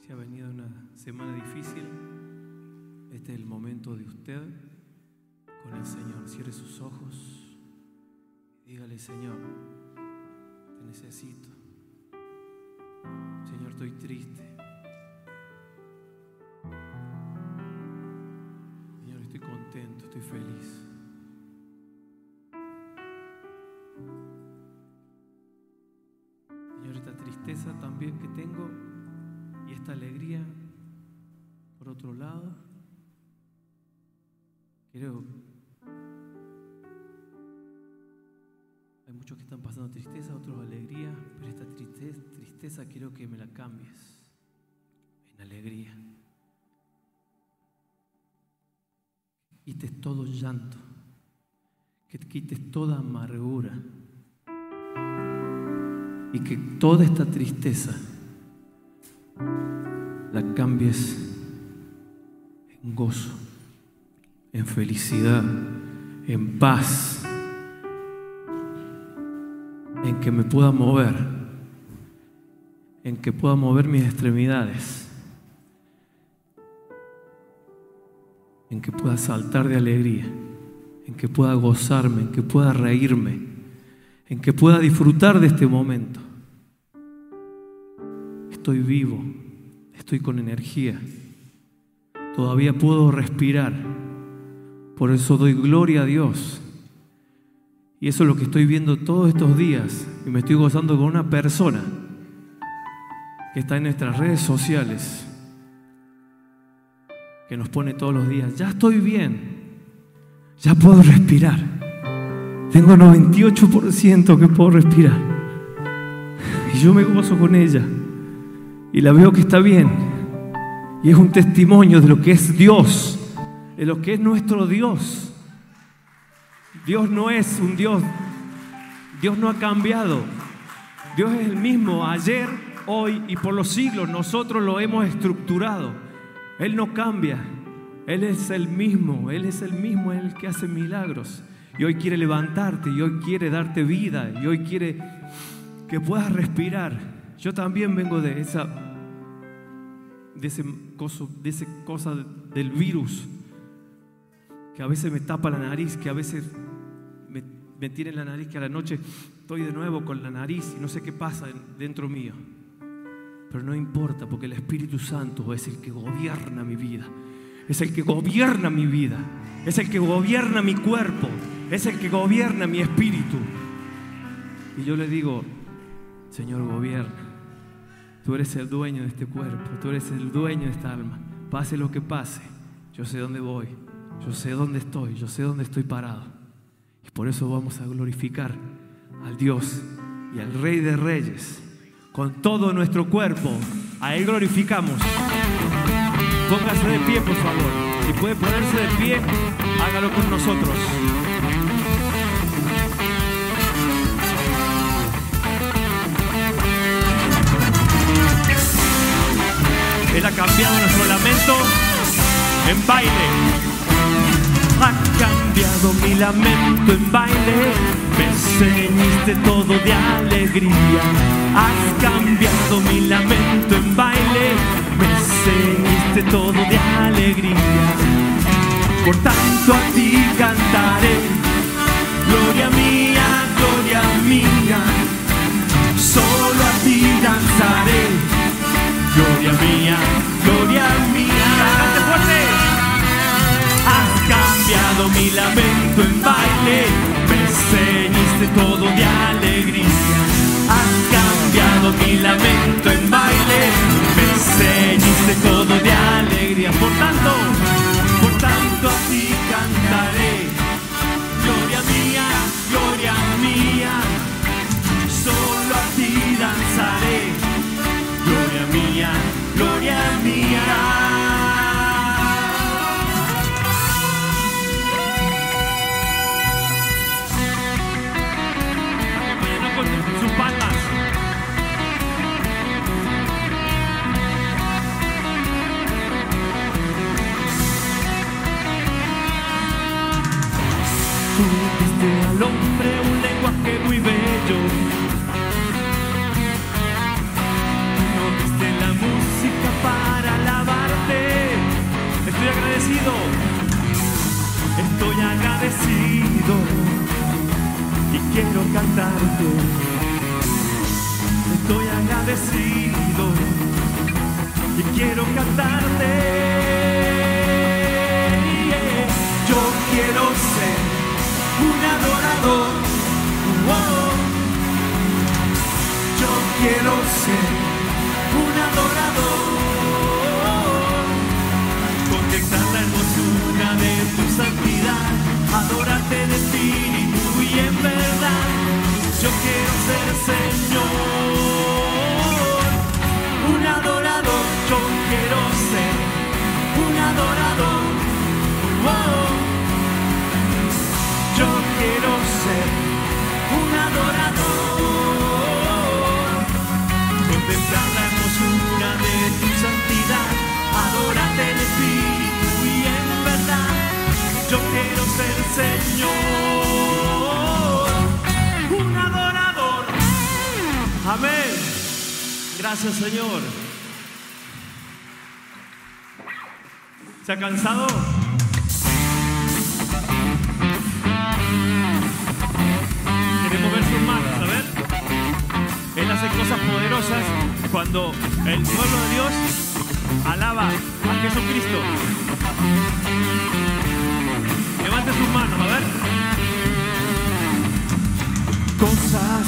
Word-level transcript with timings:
si 0.00 0.12
ha 0.12 0.14
venido 0.14 0.48
una 0.48 0.68
semana 0.94 1.34
difícil, 1.34 1.88
este 3.12 3.32
es 3.32 3.38
el 3.38 3.46
momento 3.46 3.96
de 3.96 4.04
usted 4.04 4.42
con 5.62 5.74
el 5.74 5.84
Señor. 5.84 6.28
Cierre 6.28 6.52
sus 6.52 6.80
ojos 6.80 7.56
y 8.64 8.72
dígale, 8.72 8.98
Señor, 8.98 9.38
te 10.78 10.84
necesito. 10.84 11.48
Señor, 13.44 13.72
estoy 13.72 13.90
triste. 13.92 14.42
Señor, 19.00 19.20
estoy 19.22 19.40
contento, 19.40 20.04
estoy 20.04 20.22
feliz. 20.22 20.83
Tengo 28.34 28.70
y 29.68 29.72
esta 29.72 29.92
alegría, 29.92 30.44
por 31.78 31.88
otro 31.88 32.12
lado, 32.12 32.54
creo 34.92 35.24
hay 39.06 39.12
muchos 39.14 39.36
que 39.36 39.44
están 39.44 39.60
pasando 39.60 39.90
tristeza, 39.90 40.34
otros 40.34 40.60
alegría, 40.60 41.14
pero 41.38 41.50
esta 41.50 41.66
tristeza, 41.76 42.22
tristeza 42.32 42.84
quiero 42.86 43.12
que 43.12 43.26
me 43.26 43.36
la 43.36 43.46
cambies 43.48 44.22
en 45.34 45.40
alegría. 45.40 45.94
Quites 49.62 50.00
todo 50.00 50.24
llanto, 50.24 50.76
que 52.08 52.18
quites 52.18 52.70
toda 52.70 52.98
amargura 52.98 53.78
y 56.32 56.40
que 56.40 56.56
toda 56.78 57.04
esta 57.04 57.24
tristeza 57.24 57.94
la 59.38 60.54
cambies 60.54 61.16
en 62.82 62.94
gozo, 62.94 63.30
en 64.52 64.66
felicidad, 64.66 65.44
en 66.26 66.58
paz, 66.58 67.24
en 70.04 70.20
que 70.20 70.30
me 70.30 70.44
pueda 70.44 70.72
mover, 70.72 71.14
en 73.04 73.16
que 73.16 73.32
pueda 73.32 73.54
mover 73.54 73.88
mis 73.88 74.04
extremidades, 74.04 75.08
en 78.70 78.80
que 78.80 78.92
pueda 78.92 79.16
saltar 79.16 79.68
de 79.68 79.76
alegría, 79.76 80.26
en 81.06 81.14
que 81.14 81.28
pueda 81.28 81.54
gozarme, 81.54 82.22
en 82.22 82.32
que 82.32 82.42
pueda 82.42 82.72
reírme, 82.72 83.40
en 84.28 84.40
que 84.40 84.52
pueda 84.52 84.78
disfrutar 84.78 85.38
de 85.38 85.46
este 85.46 85.66
momento 85.66 86.20
estoy 88.64 88.78
vivo, 88.78 89.22
estoy 89.94 90.20
con 90.20 90.38
energía, 90.38 90.98
todavía 92.34 92.72
puedo 92.72 93.10
respirar. 93.10 93.74
Por 94.96 95.10
eso 95.10 95.36
doy 95.36 95.52
gloria 95.52 96.00
a 96.00 96.04
Dios. 96.06 96.62
Y 98.00 98.08
eso 98.08 98.24
es 98.24 98.28
lo 98.28 98.36
que 98.36 98.44
estoy 98.44 98.64
viendo 98.64 98.96
todos 98.96 99.28
estos 99.28 99.58
días. 99.58 100.08
Y 100.24 100.30
me 100.30 100.38
estoy 100.38 100.56
gozando 100.56 100.96
con 100.96 101.04
una 101.04 101.28
persona 101.28 101.82
que 103.52 103.60
está 103.60 103.76
en 103.76 103.82
nuestras 103.82 104.16
redes 104.16 104.40
sociales, 104.40 105.26
que 107.46 107.58
nos 107.58 107.68
pone 107.68 107.92
todos 107.92 108.14
los 108.14 108.26
días, 108.26 108.56
ya 108.56 108.70
estoy 108.70 108.96
bien, 108.96 109.40
ya 110.58 110.74
puedo 110.74 111.02
respirar. 111.02 111.58
Tengo 112.72 112.96
98% 112.96 114.40
que 114.40 114.48
puedo 114.48 114.70
respirar. 114.70 115.18
Y 116.74 116.78
yo 116.78 116.94
me 116.94 117.04
gozo 117.04 117.38
con 117.38 117.54
ella 117.54 117.86
y 118.94 119.00
la 119.00 119.12
veo 119.12 119.32
que 119.32 119.40
está 119.40 119.58
bien. 119.58 119.90
Y 121.02 121.10
es 121.10 121.16
un 121.16 121.32
testimonio 121.32 122.00
de 122.00 122.06
lo 122.06 122.20
que 122.22 122.30
es 122.30 122.56
Dios, 122.56 123.18
de 123.76 123.84
lo 123.84 124.00
que 124.00 124.14
es 124.14 124.20
nuestro 124.20 124.68
Dios. 124.68 125.32
Dios 126.86 127.10
no 127.10 127.28
es 127.28 127.58
un 127.60 127.76
Dios, 127.76 128.04
Dios 129.20 129.36
no 129.36 129.50
ha 129.50 129.54
cambiado. 129.54 130.20
Dios 131.16 131.32
es 131.32 131.48
el 131.48 131.56
mismo 131.56 132.06
ayer, 132.06 132.48
hoy 132.86 133.20
y 133.26 133.34
por 133.36 133.52
los 133.52 133.68
siglos. 133.68 134.08
Nosotros 134.08 134.62
lo 134.62 134.78
hemos 134.78 135.04
estructurado. 135.06 135.90
Él 136.60 136.76
no 136.76 136.94
cambia. 136.94 137.38
Él 138.06 138.22
es 138.22 138.50
el 138.50 138.68
mismo, 138.68 139.32
Él 139.32 139.44
es 139.44 139.60
el 139.62 139.72
mismo, 139.72 140.12
es 140.12 140.22
el 140.22 140.34
que 140.34 140.46
hace 140.46 140.68
milagros. 140.68 141.42
Y 141.78 141.84
hoy 141.84 141.96
quiere 141.96 142.16
levantarte, 142.16 142.90
y 142.90 143.00
hoy 143.00 143.18
quiere 143.24 143.50
darte 143.50 143.82
vida, 143.82 144.30
y 144.40 144.46
hoy 144.46 144.60
quiere 144.60 144.98
que 145.88 145.98
puedas 145.98 146.32
respirar. 146.32 146.96
Yo 147.38 147.52
también 147.52 147.96
vengo 147.96 148.20
de 148.20 148.40
esa, 148.40 148.83
de 150.34 150.48
ese 150.48 150.64
coso, 150.96 151.30
de 151.42 151.50
esa 151.50 151.66
cosa 151.84 152.14
del 152.54 152.70
virus 152.70 153.26
que 154.74 154.82
a 154.82 154.86
veces 154.86 155.12
me 155.12 155.20
tapa 155.20 155.50
la 155.50 155.58
nariz, 155.58 155.96
que 155.96 156.08
a 156.08 156.12
veces 156.12 156.44
me, 157.28 157.42
me 157.80 157.90
tiene 157.90 158.10
en 158.10 158.16
la 158.16 158.24
nariz, 158.24 158.48
que 158.48 158.58
a 158.58 158.62
la 158.62 158.68
noche 158.68 158.98
estoy 159.40 159.62
de 159.62 159.72
nuevo 159.72 160.04
con 160.04 160.22
la 160.22 160.30
nariz 160.30 160.74
y 160.76 160.80
no 160.80 160.88
sé 160.88 161.00
qué 161.00 161.12
pasa 161.12 161.46
dentro 161.78 162.08
mío. 162.08 162.32
Pero 163.50 163.62
no 163.62 163.74
importa 163.74 164.26
porque 164.26 164.46
el 164.46 164.52
Espíritu 164.54 164.98
Santo 164.98 165.54
es 165.54 165.68
el 165.68 165.76
que 165.78 165.92
gobierna 165.92 166.64
mi 166.64 166.74
vida. 166.74 167.06
Es 167.68 167.80
el 167.82 167.94
que 167.94 168.02
gobierna 168.02 168.68
mi 168.68 168.84
vida. 168.84 169.18
Es 169.64 169.78
el 169.78 169.88
que 169.88 170.00
gobierna 170.00 170.60
mi 170.60 170.74
cuerpo. 170.74 171.28
Es 171.70 171.86
el 171.86 171.98
que 172.00 172.08
gobierna 172.08 172.66
mi 172.66 172.80
espíritu. 172.80 173.36
Y 174.76 174.84
yo 174.84 174.96
le 174.96 175.06
digo, 175.06 175.44
Señor, 176.30 176.62
gobierna. 176.66 177.23
Tú 178.24 178.34
eres 178.34 178.56
el 178.56 178.70
dueño 178.70 179.02
de 179.02 179.08
este 179.08 179.26
cuerpo, 179.26 179.70
tú 179.82 179.90
eres 179.90 180.10
el 180.10 180.32
dueño 180.32 180.64
de 180.64 180.70
esta 180.70 180.92
alma. 180.92 181.18
Pase 181.50 181.76
lo 181.76 181.90
que 181.90 182.00
pase, 182.00 182.40
yo 182.94 183.04
sé 183.04 183.18
dónde 183.18 183.38
voy, 183.38 183.68
yo 184.24 184.32
sé 184.32 184.52
dónde 184.52 184.78
estoy, 184.78 185.14
yo 185.14 185.28
sé 185.28 185.42
dónde 185.42 185.64
estoy 185.64 185.82
parado. 185.82 186.24
Y 187.06 187.10
por 187.10 187.28
eso 187.28 187.50
vamos 187.50 187.80
a 187.82 187.86
glorificar 187.86 188.52
al 189.26 189.36
Dios 189.36 189.82
y 190.34 190.40
al 190.40 190.54
Rey 190.54 190.80
de 190.80 190.96
Reyes 190.96 191.62
con 192.12 192.40
todo 192.40 192.72
nuestro 192.72 193.10
cuerpo. 193.10 193.50
A 194.00 194.16
Él 194.16 194.24
glorificamos. 194.24 194.98
Póngase 196.48 196.88
de 196.88 196.98
pie, 197.00 197.20
por 197.20 197.36
favor. 197.36 197.72
Si 198.06 198.12
puede 198.20 198.36
ponerse 198.36 198.76
de 198.76 198.88
pie, 199.04 199.20
hágalo 199.82 200.10
con 200.14 200.30
nosotros. 200.30 201.33
Él 210.14 210.24
ha 210.24 210.30
cambiado 210.30 210.78
nuestro 210.78 211.04
lamento 211.06 211.56
en 212.70 212.86
baile. 212.86 213.10
Ha 214.80 214.92
cambiado 215.18 215.92
mi 216.02 216.14
lamento 216.14 216.92
en 216.92 217.10
baile. 217.10 217.58
Me 218.16 218.28
ceñiste 218.58 219.34
todo 219.44 219.74
de 219.74 219.92
alegría. 219.92 221.02
Has 221.56 222.00
cambiado 222.00 222.80
mi 222.88 223.00
lamento 223.08 223.74
en 223.74 223.96
baile. 223.96 224.46
Me 225.00 225.10
ceñiste 225.42 226.30
todo 226.30 226.52
de 226.52 226.78
alegría. 226.78 227.56
Por 229.04 229.16
tanto 229.16 229.74
a 229.74 229.94
ti 229.96 230.24
cantaré. 230.38 231.16
Gloria 232.28 232.70
mía, 232.70 233.26
gloria 233.58 234.02
mía. 234.28 234.78
Solo 235.98 236.62
a 236.62 236.84
ti 236.84 237.02
danzaré. 237.20 238.33
Gloria 239.14 239.52
mía, 239.52 239.96
gloria 240.44 240.86
mía. 241.12 241.48
Fuerte. 242.06 242.40
Has 243.94 244.12
cambiado 244.32 245.08
mi 245.10 245.30
lamento 245.30 246.02
en 246.02 246.20
baile. 246.20 246.78
Me 247.30 247.40
ceñiste 247.70 248.46
todo 248.56 248.86
de 248.86 249.04
alegría. 249.04 249.86
Has 250.76 250.94
cambiado 251.14 251.92
mi 252.00 252.18
lamento 252.18 252.90
en 252.90 253.10
baile. 253.10 253.60
Me 254.16 254.26
ceñiste 254.56 255.34
todo 255.48 255.78
de 255.78 255.92
alegría. 255.92 256.72
Por 256.72 256.90
tanto, 256.98 257.30
bosque 293.64 293.78
muy 293.84 293.98
bello. 293.98 294.58
No 298.16 298.24
viste 298.38 298.66
la 298.80 298.92
música 298.92 299.68
para 299.82 300.38
lavarte. 300.38 301.20
Estoy 302.26 302.48
agradecido, 302.48 303.12
estoy 304.84 305.20
agradecido 305.20 306.54
y 308.12 308.18
quiero 308.34 308.60
cantarte. 308.72 309.48
Estoy 311.54 311.86
agradecido 311.88 313.24
y 314.78 314.82
quiero 314.96 315.24
cantarte. 315.34 316.12
Yo 319.48 319.60
quiero 319.90 320.22
ser 320.52 320.76
un 321.60 321.78
adorador 321.84 322.93
yo 326.20 326.32
quiero 326.60 326.92
ser 327.24 327.48
un 328.44 328.54
adorador. 328.68 329.44
Contemplar 332.10 332.66
la 332.72 332.80
hermosura 332.80 333.68
de 333.82 333.92
tu 334.16 334.24
santidad, 334.36 335.08
adorarte 335.60 336.16
en 336.24 336.30
espíritu 336.30 337.30
y 337.40 337.58
en 337.58 337.76
verdad. 337.82 338.46
Yo 339.22 339.30
quiero 339.42 339.72
ser 339.88 340.08
Señor, 340.28 340.92
un 343.54 343.62
adorador. 343.66 344.44
Yo 344.68 344.78
quiero 345.08 345.40
ser 345.70 345.94
un 346.84 346.94
adorador. 347.10 347.84
Oh. 348.86 349.32
Yo 351.38 351.48
quiero 351.78 352.10
ser 352.44 352.83
adorador. 353.94 355.66
Contemplar 357.30 357.88
la 357.96 358.02
hermosura 358.08 358.90
de 359.04 359.14
tu 359.40 359.48
santidad, 359.64 360.30
adorarte 360.84 361.44
en 361.50 361.58
espíritu 361.66 362.48
y 362.64 362.66
en 362.96 363.08
verdad. 363.24 363.72
Yo 364.50 364.58
quiero 364.72 365.02
ser 365.16 365.36
Señor, 365.54 366.12
un 368.80 368.88
adorador. 368.96 369.84
Amén. 371.08 371.52
Gracias 372.58 372.94
Señor. 372.94 373.40
¿Se 377.24 377.32
ha 377.32 377.38
cansado? 377.38 377.86
Cosas 386.32 386.58
poderosas 386.60 387.24
cuando 387.70 388.12
el 388.46 388.62
pueblo 388.62 388.96
de 389.02 389.14
Dios 389.14 389.32
alaba 390.26 390.68
a 390.68 391.14
Jesucristo. 391.22 391.78
Levante 394.82 395.12
sus 395.12 395.28
manos, 395.28 395.60
a 395.60 395.66
ver. 395.66 395.82
Cosas 398.78 399.46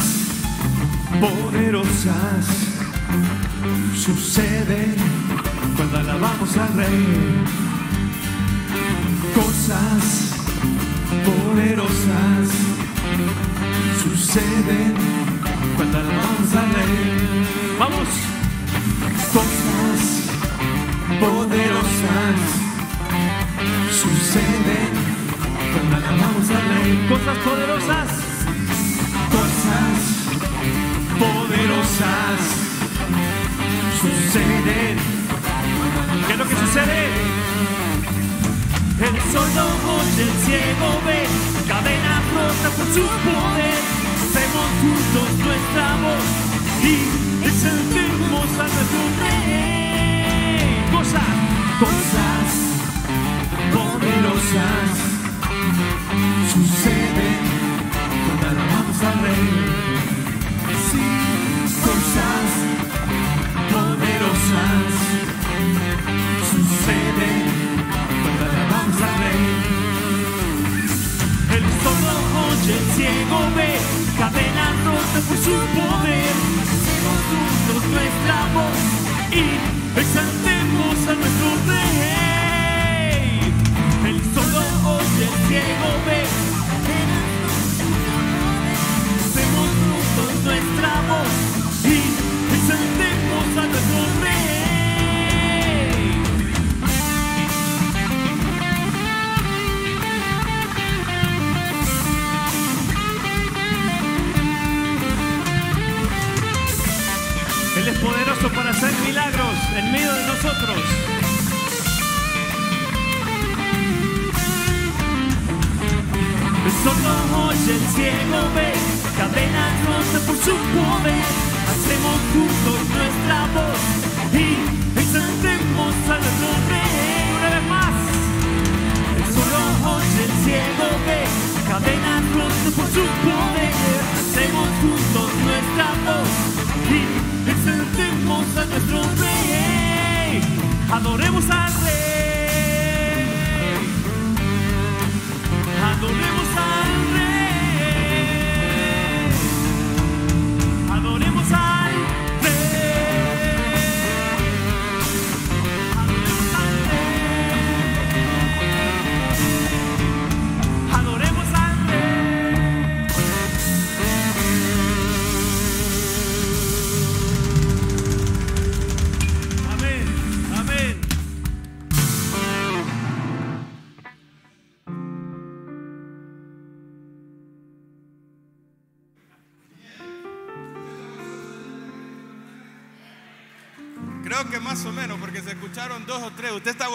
poderosas 1.20 2.46
suceden 3.94 4.96
cuando 5.76 5.98
alabamos 5.98 6.56
al 6.56 6.74
Rey. 6.74 7.44
Cosas 9.34 10.34
poderosas 11.24 12.48
suceden 14.02 15.35
cuando 15.76 15.98
alabamos 15.98 16.54
al 16.54 16.74
Rey. 16.74 17.76
Vamos. 17.78 18.08
Cosas 19.32 20.00
poderosas 21.20 22.38
suceden 24.00 24.92
cuando 25.72 25.96
alabamos 25.96 26.50
al 26.50 26.64
Rey. 26.74 27.06
Cosas 27.08 27.38
poderosas. 27.44 28.08
Cosas 29.36 29.98
poderosas 31.20 32.40
suceden. 34.00 34.96
¿Qué 36.26 36.32
es 36.32 36.38
lo 36.38 36.48
que 36.48 36.56
sucede? 36.56 37.00
El 38.98 39.14
sordo 39.30 39.66
oye, 39.98 40.22
el 40.22 40.30
ciego 40.46 41.00
ve, 41.04 41.26
cadena 41.68 42.22
rota 42.34 42.70
por 42.76 42.86
su 42.86 43.02
poder. 43.02 43.95
Hacemos 44.36 44.68
juntos 44.82 45.28
nuestra 45.46 45.96
voz 46.04 46.28
y 46.82 46.94
exaltemos 47.46 48.48
a 48.52 48.66
nuestro 48.68 49.02
rey. 49.22 50.60
Cosas, 50.92 51.34
cosas 51.80 52.48
poderosas 53.72 54.88
suceden 56.52 57.40
cuando 58.26 58.44
alabamos 58.50 58.98
al 59.08 59.16
rey. 59.24 59.48
Sí, 60.90 61.06
cosas 61.80 62.46
poderosas 63.72 64.92
suceden 66.50 67.42
cuando 68.22 68.42
alabamos 68.52 69.00
al 69.00 69.14
rey. 69.24 69.44
El 71.56 71.64
sordo 71.82 72.14
oye, 72.50 72.74
el 72.74 72.84
ciego 72.96 73.38
ve, 73.56 73.70
cadenas 74.18 74.84
rotas 74.84 75.24
por 75.28 75.36
su 75.36 75.50
poder. 75.50 76.34
Hacemos 76.72 77.20
juntos 77.30 77.82
nuestra 77.90 78.38
voz 78.54 78.78
y 79.32 80.00
exaltemos 80.00 81.08
a 81.08 81.14
nuestro 81.14 81.48
rey. 81.68 82.35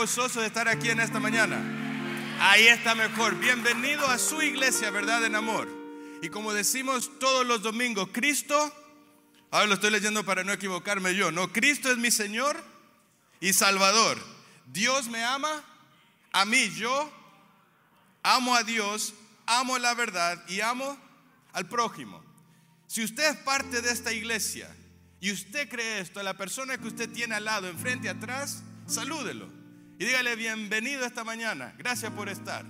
Gozoso 0.02 0.42
de 0.42 0.48
estar 0.48 0.68
aquí 0.68 0.90
en 0.90 1.00
esta 1.00 1.20
mañana? 1.20 1.62
Ahí 2.40 2.66
está 2.66 2.96
mejor. 2.96 3.36
Bienvenido 3.36 4.08
a 4.08 4.18
su 4.18 4.42
iglesia, 4.42 4.90
¿verdad? 4.90 5.24
En 5.26 5.36
amor. 5.36 5.70
Y 6.24 6.30
como 6.30 6.54
decimos 6.54 7.20
todos 7.20 7.46
los 7.46 7.62
domingos, 7.62 8.10
Cristo, 8.12 8.58
ahora 9.52 9.68
lo 9.68 9.76
estoy 9.76 9.92
leyendo 9.92 10.26
para 10.26 10.44
no 10.44 10.54
equivocarme 10.54 11.14
yo, 11.14 11.32
no, 11.32 11.54
Cristo 11.54 11.92
es 11.92 12.00
mi 12.00 12.10
Señor 12.10 12.58
y 13.40 13.54
Salvador. 13.54 14.18
Dios 14.66 15.08
me 15.08 15.24
ama, 15.24 15.64
a 16.32 16.46
mí 16.46 16.72
yo 16.72 17.14
amo 18.24 18.56
a 18.56 18.64
Dios, 18.64 19.14
amo 19.46 19.78
la 19.78 19.94
verdad 19.94 20.44
y 20.48 20.62
amo 20.62 20.98
al 21.54 21.68
prójimo. 21.68 22.24
Si 22.88 23.04
usted 23.04 23.34
es 23.34 23.38
parte 23.44 23.84
de 23.84 23.92
esta 23.92 24.12
iglesia 24.12 24.76
y 25.20 25.32
usted 25.32 25.70
cree 25.70 26.00
esto, 26.00 26.20
a 26.20 26.24
la 26.24 26.36
persona 26.36 26.80
que 26.80 26.88
usted 26.88 27.08
tiene 27.08 27.36
al 27.36 27.46
lado, 27.46 27.68
enfrente, 27.68 28.10
atrás, 28.10 28.64
salúdelo 28.88 29.61
y 30.02 30.06
dígale 30.06 30.36
bienvenido 30.36 31.06
esta 31.06 31.24
mañana. 31.24 31.76
Gracias 31.78 32.12
por 32.14 32.28
estar. 32.28 32.66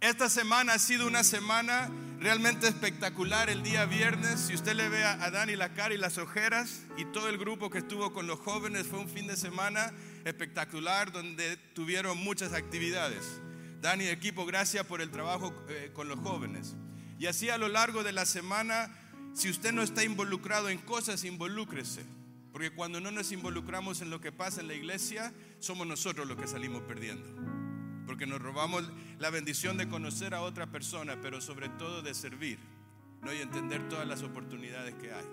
Esta 0.00 0.30
semana 0.30 0.72
ha 0.72 0.78
sido 0.78 1.06
una 1.06 1.22
semana 1.24 1.90
realmente 2.18 2.66
espectacular. 2.66 3.50
El 3.50 3.62
día 3.62 3.84
viernes, 3.84 4.40
si 4.40 4.54
usted 4.54 4.72
le 4.72 4.88
ve 4.88 5.04
a 5.04 5.30
Dani 5.30 5.54
la 5.54 5.74
cara 5.74 5.92
y 5.92 5.98
las 5.98 6.16
ojeras 6.16 6.86
y 6.96 7.04
todo 7.12 7.28
el 7.28 7.36
grupo 7.36 7.68
que 7.68 7.80
estuvo 7.80 8.14
con 8.14 8.26
los 8.26 8.40
jóvenes, 8.40 8.86
fue 8.86 8.98
un 8.98 9.10
fin 9.10 9.26
de 9.26 9.36
semana 9.36 9.92
espectacular 10.24 11.12
donde 11.12 11.58
tuvieron 11.74 12.16
muchas 12.16 12.54
actividades. 12.54 13.42
Dani, 13.82 14.06
equipo, 14.06 14.46
gracias 14.46 14.86
por 14.86 15.02
el 15.02 15.10
trabajo 15.10 15.52
eh, 15.68 15.90
con 15.92 16.08
los 16.08 16.18
jóvenes. 16.18 16.76
Y 17.18 17.26
así 17.26 17.50
a 17.50 17.58
lo 17.58 17.68
largo 17.68 18.02
de 18.04 18.12
la 18.12 18.24
semana, 18.24 18.88
si 19.34 19.50
usted 19.50 19.72
no 19.72 19.82
está 19.82 20.02
involucrado 20.02 20.70
en 20.70 20.78
cosas, 20.78 21.24
involúcrese. 21.24 22.06
Porque 22.56 22.70
cuando 22.70 23.02
no 23.02 23.10
nos 23.10 23.32
involucramos 23.32 24.00
en 24.00 24.08
lo 24.08 24.18
que 24.18 24.32
pasa 24.32 24.62
en 24.62 24.68
la 24.68 24.72
iglesia, 24.72 25.30
somos 25.58 25.86
nosotros 25.86 26.26
los 26.26 26.38
que 26.38 26.46
salimos 26.46 26.80
perdiendo. 26.84 27.28
Porque 28.06 28.24
nos 28.24 28.40
robamos 28.40 28.90
la 29.18 29.28
bendición 29.28 29.76
de 29.76 29.90
conocer 29.90 30.32
a 30.32 30.40
otra 30.40 30.66
persona, 30.66 31.20
pero 31.20 31.42
sobre 31.42 31.68
todo 31.68 32.00
de 32.00 32.14
servir 32.14 32.58
¿no? 33.20 33.30
y 33.30 33.42
entender 33.42 33.86
todas 33.90 34.08
las 34.08 34.22
oportunidades 34.22 34.94
que 34.94 35.12
hay. 35.12 35.26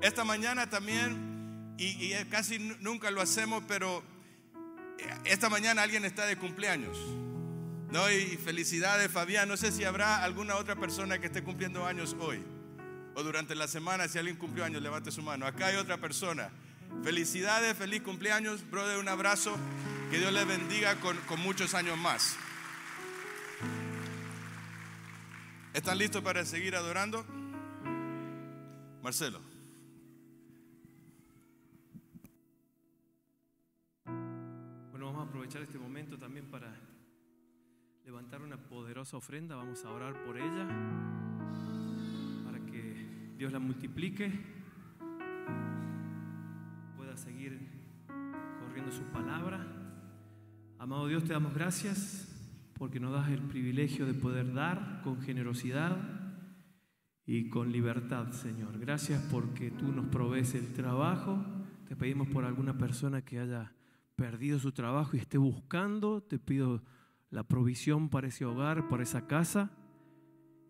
Esta 0.00 0.24
mañana 0.24 0.70
también, 0.70 1.74
y, 1.76 1.88
y 2.02 2.14
casi 2.30 2.58
nunca 2.58 3.10
lo 3.10 3.20
hacemos, 3.20 3.62
pero 3.68 4.02
eh, 4.98 5.06
esta 5.26 5.50
mañana 5.50 5.82
alguien 5.82 6.06
está 6.06 6.24
de 6.24 6.38
cumpleaños. 6.38 6.96
No, 7.90 8.10
y 8.10 8.38
felicidades 8.38 9.12
Fabián. 9.12 9.46
No 9.46 9.58
sé 9.58 9.70
si 9.70 9.84
habrá 9.84 10.24
alguna 10.24 10.56
otra 10.56 10.74
persona 10.74 11.18
que 11.18 11.26
esté 11.26 11.44
cumpliendo 11.44 11.84
años 11.84 12.16
hoy. 12.18 12.42
O 13.14 13.22
durante 13.22 13.54
la 13.54 13.68
semana, 13.68 14.08
si 14.08 14.18
alguien 14.18 14.36
cumplió 14.36 14.64
años, 14.64 14.82
levante 14.82 15.10
su 15.10 15.22
mano. 15.22 15.46
Acá 15.46 15.66
hay 15.66 15.76
otra 15.76 15.98
persona. 15.98 16.50
Felicidades, 17.02 17.76
feliz 17.76 18.02
cumpleaños, 18.02 18.68
brother, 18.70 18.98
un 18.98 19.08
abrazo. 19.08 19.56
Que 20.10 20.18
Dios 20.18 20.32
le 20.32 20.44
bendiga 20.44 21.00
con, 21.00 21.16
con 21.28 21.40
muchos 21.40 21.74
años 21.74 21.96
más. 21.96 22.36
¿Están 25.72 25.98
listos 25.98 26.22
para 26.22 26.44
seguir 26.44 26.76
adorando? 26.76 27.24
Marcelo. 29.02 29.40
Bueno, 34.90 35.06
vamos 35.06 35.26
a 35.26 35.28
aprovechar 35.28 35.62
este 35.62 35.78
momento 35.78 36.16
también 36.16 36.46
para 36.50 36.72
levantar 38.04 38.42
una 38.42 38.56
poderosa 38.56 39.16
ofrenda, 39.16 39.56
vamos 39.56 39.84
a 39.84 39.90
orar 39.90 40.14
por 40.24 40.36
ella, 40.36 40.68
Dios 43.36 43.52
la 43.52 43.58
multiplique, 43.58 44.32
pueda 46.96 47.16
seguir 47.16 47.58
corriendo 48.60 48.92
su 48.92 49.02
palabra. 49.04 49.66
Amado 50.78 51.08
Dios, 51.08 51.24
te 51.24 51.32
damos 51.32 51.52
gracias 51.52 52.30
porque 52.74 53.00
nos 53.00 53.12
das 53.12 53.30
el 53.30 53.42
privilegio 53.42 54.06
de 54.06 54.14
poder 54.14 54.52
dar 54.52 55.00
con 55.02 55.20
generosidad 55.20 55.96
y 57.26 57.48
con 57.48 57.72
libertad, 57.72 58.30
Señor. 58.30 58.78
Gracias 58.78 59.20
porque 59.32 59.70
tú 59.72 59.90
nos 59.90 60.06
provees 60.06 60.54
el 60.54 60.72
trabajo. 60.72 61.44
Te 61.88 61.96
pedimos 61.96 62.28
por 62.28 62.44
alguna 62.44 62.78
persona 62.78 63.24
que 63.24 63.40
haya 63.40 63.72
perdido 64.14 64.60
su 64.60 64.70
trabajo 64.70 65.16
y 65.16 65.20
esté 65.20 65.38
buscando, 65.38 66.22
te 66.22 66.38
pido 66.38 66.84
la 67.30 67.42
provisión 67.42 68.10
para 68.10 68.28
ese 68.28 68.44
hogar, 68.44 68.88
para 68.88 69.02
esa 69.02 69.26
casa. 69.26 69.72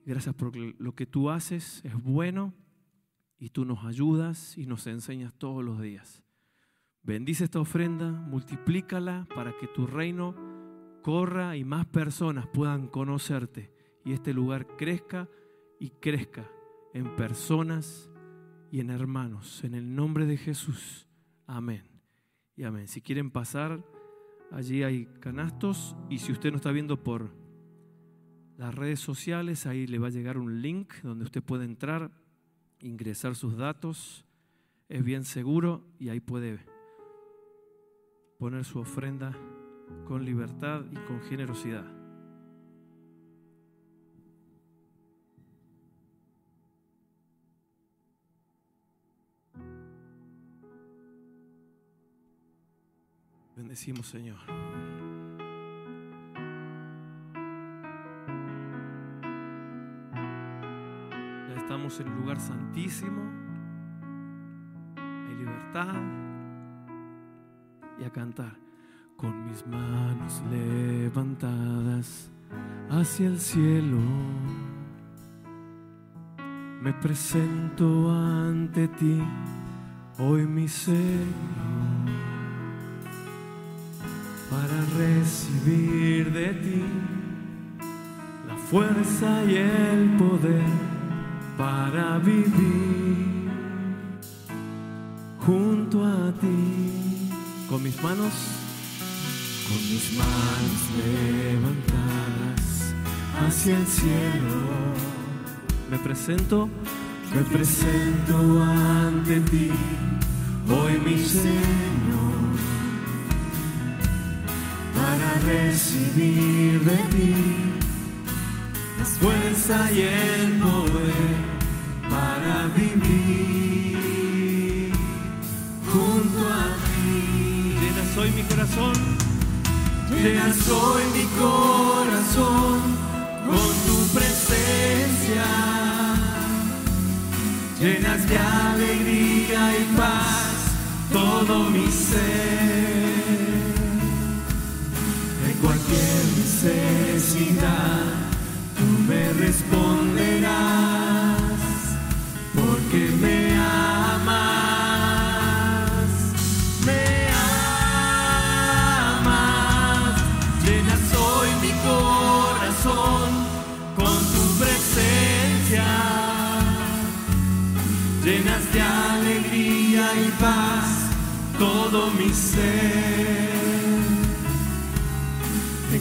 Gracias 0.04 0.34
por 0.34 0.54
lo 0.56 0.94
que 0.94 1.06
tú 1.06 1.30
haces 1.30 1.80
es 1.84 1.94
bueno 2.02 2.54
y 3.38 3.50
tú 3.50 3.64
nos 3.64 3.84
ayudas 3.84 4.56
y 4.58 4.66
nos 4.66 4.86
enseñas 4.86 5.32
todos 5.34 5.64
los 5.64 5.80
días. 5.80 6.22
Bendice 7.02 7.44
esta 7.44 7.60
ofrenda, 7.60 8.10
multiplícala 8.10 9.26
para 9.34 9.56
que 9.58 9.66
tu 9.66 9.86
reino 9.86 10.34
corra 11.02 11.56
y 11.56 11.64
más 11.64 11.86
personas 11.86 12.46
puedan 12.46 12.88
conocerte 12.88 13.72
y 14.04 14.12
este 14.12 14.32
lugar 14.32 14.66
crezca 14.76 15.28
y 15.78 15.90
crezca 15.90 16.50
en 16.92 17.16
personas 17.16 18.10
y 18.70 18.80
en 18.80 18.90
hermanos. 18.90 19.64
En 19.64 19.74
el 19.74 19.94
nombre 19.94 20.26
de 20.26 20.36
Jesús. 20.36 21.08
Amén. 21.46 21.84
Y 22.56 22.64
amén. 22.64 22.88
Si 22.88 23.00
quieren 23.00 23.30
pasar 23.30 23.82
Allí 24.54 24.84
hay 24.84 25.06
canastos 25.18 25.96
y 26.08 26.18
si 26.18 26.30
usted 26.30 26.52
no 26.52 26.58
está 26.58 26.70
viendo 26.70 27.02
por 27.02 27.32
las 28.56 28.74
redes 28.74 29.00
sociales, 29.00 29.66
ahí 29.66 29.86
le 29.86 29.98
va 29.98 30.08
a 30.08 30.10
llegar 30.10 30.38
un 30.38 30.62
link 30.62 30.94
donde 31.02 31.24
usted 31.24 31.42
puede 31.42 31.64
entrar, 31.64 32.10
ingresar 32.80 33.34
sus 33.34 33.56
datos. 33.56 34.24
Es 34.88 35.02
bien 35.04 35.24
seguro 35.24 35.84
y 35.98 36.08
ahí 36.08 36.20
puede 36.20 36.60
poner 38.38 38.64
su 38.64 38.78
ofrenda 38.78 39.36
con 40.06 40.24
libertad 40.24 40.84
y 40.90 40.96
con 41.06 41.20
generosidad. 41.22 41.84
Bendecimos, 53.56 54.06
Señor. 54.08 54.38
En 61.84 62.06
el 62.06 62.16
lugar 62.16 62.40
santísimo. 62.40 63.22
Hay 64.96 65.34
libertad. 65.36 66.00
Y 68.00 68.04
a 68.04 68.10
cantar. 68.10 68.56
Con 69.16 69.44
mis 69.44 69.66
manos 69.66 70.42
levantadas 70.50 72.30
hacia 72.90 73.26
el 73.26 73.38
cielo. 73.38 73.98
Me 76.80 76.92
presento 76.94 78.10
ante 78.10 78.88
ti, 78.88 79.22
hoy 80.18 80.46
mi 80.46 80.68
Señor 80.68 81.44
para 84.50 84.84
recibir 84.98 86.32
de 86.32 86.48
ti 86.54 86.84
la 88.46 88.56
fuerza 88.56 89.44
y 89.44 89.56
el 89.56 90.16
poder 90.16 90.93
para 91.56 92.18
vivir 92.18 93.50
junto 95.46 96.04
a 96.04 96.32
ti. 96.40 97.30
Con 97.68 97.82
mis 97.82 98.02
manos, 98.02 98.32
con 99.66 99.76
mis 99.76 100.16
manos 100.16 100.80
levantadas 101.04 102.94
hacia 103.40 103.78
el 103.78 103.86
cielo, 103.86 104.60
me 105.90 105.98
presento, 105.98 106.68
me 107.34 107.42
presento 107.42 108.62
ante 108.62 109.40
ti, 109.40 109.70
hoy 110.68 111.00
mi 111.04 111.18
Señor 111.18 112.34
recibir 115.44 116.80
de 116.80 116.96
ti 117.12 117.34
la 118.98 119.04
fuerza 119.04 119.92
y 119.92 120.00
el 120.02 120.52
poder 120.60 121.33
para 122.24 122.56
vivir 122.76 123.98
junto 125.92 126.38
a 126.62 126.64
ti. 126.84 127.18
Llena 127.80 128.04
soy 128.14 128.28
mi 128.38 128.42
corazón, 128.42 128.96
llena 130.10 130.48
soy 130.68 131.02
mi 131.16 131.26
corazón 131.42 132.76
con 133.48 133.72
tu 133.86 133.96
presencia. 134.16 135.46
Llenas 137.80 138.20
de 138.28 138.36
alegría 138.38 139.60
y 139.80 139.82
paz 139.96 140.54
todo 141.12 141.54
mi 141.70 141.86
ser 141.90 143.04
cualquier 145.64 146.24
necesidad, 146.38 148.02
tú 148.76 148.84
me 149.08 149.32
responderás, 149.32 150.13
todo 171.94 172.10
mi 172.10 172.28
ser 172.34 173.54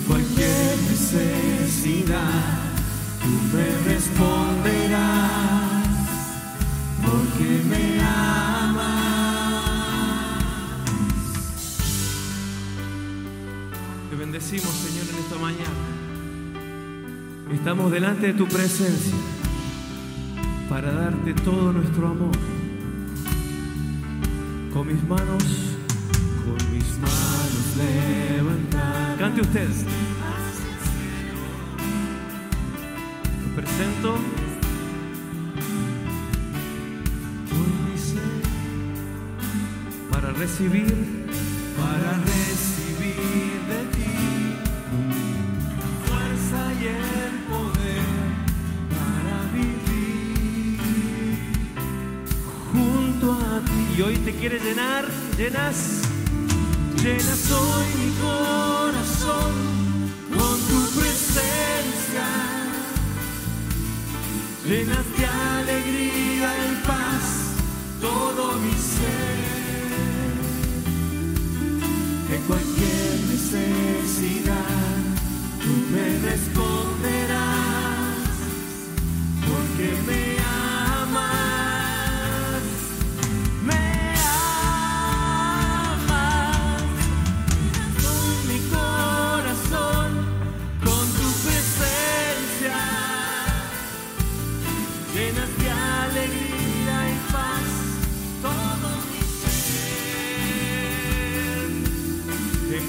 cualquier 0.07 0.77
necesidad, 0.89 2.17
tú 3.21 3.29
me 3.55 3.65
responderás, 3.93 5.85
porque 7.05 7.61
me 7.69 8.01
amas. 8.01 8.83
Te 14.09 14.15
bendecimos, 14.15 14.71
Señor, 14.71 15.05
en 15.13 15.17
esta 15.19 15.35
mañana. 15.37 15.83
Estamos 17.53 17.91
delante 17.91 18.27
de 18.27 18.33
tu 18.33 18.47
presencia 18.47 19.13
para 20.69 20.91
darte 20.91 21.35
todo 21.35 21.71
nuestro 21.71 22.07
amor. 22.07 22.31
Con 24.73 24.87
mis 24.87 25.03
manos, 25.03 25.62
con 26.57 26.71
mis 26.71 26.97
manos 26.99 27.77
levantadas. 27.77 29.17
Cante 29.19 29.41
usted. 29.41 29.69
Lo 33.43 33.55
presento. 33.55 34.17
Para 40.11 40.31
recibir, 40.31 40.93
para 41.75 42.11
recibir 42.19 43.59
de 43.69 43.81
ti 43.93 44.13
fuerza 46.05 46.61
y 46.79 46.85
el 46.87 47.33
poder 47.49 48.07
para 48.95 49.35
vivir 49.53 50.79
junto 52.71 53.33
a 53.33 53.59
ti. 53.65 53.81
Y 53.97 54.01
hoy 54.01 54.15
te 54.17 54.31
quiere 54.33 54.59
llenar, 54.59 55.05
llenas, 55.37 56.02
llenas 57.03 57.51
hoy 57.51 57.87
mi 57.99 58.11
corazón 58.21 59.53
con 60.29 60.57
tu 60.69 60.99
presencia. 60.99 62.27
Llenas 64.65 65.05
de 65.17 65.25
alegría 65.25 66.49
y 66.71 66.87
paz 66.87 67.25
todo 67.99 68.53
mi 68.59 68.71
ser. 68.71 69.43
En 72.35 72.41
cualquier 72.47 73.13
necesidad 73.33 74.55
tú 75.61 75.71
me 75.93 76.05
responderás, 76.29 77.43
porque 79.45 79.87
me 80.07 80.42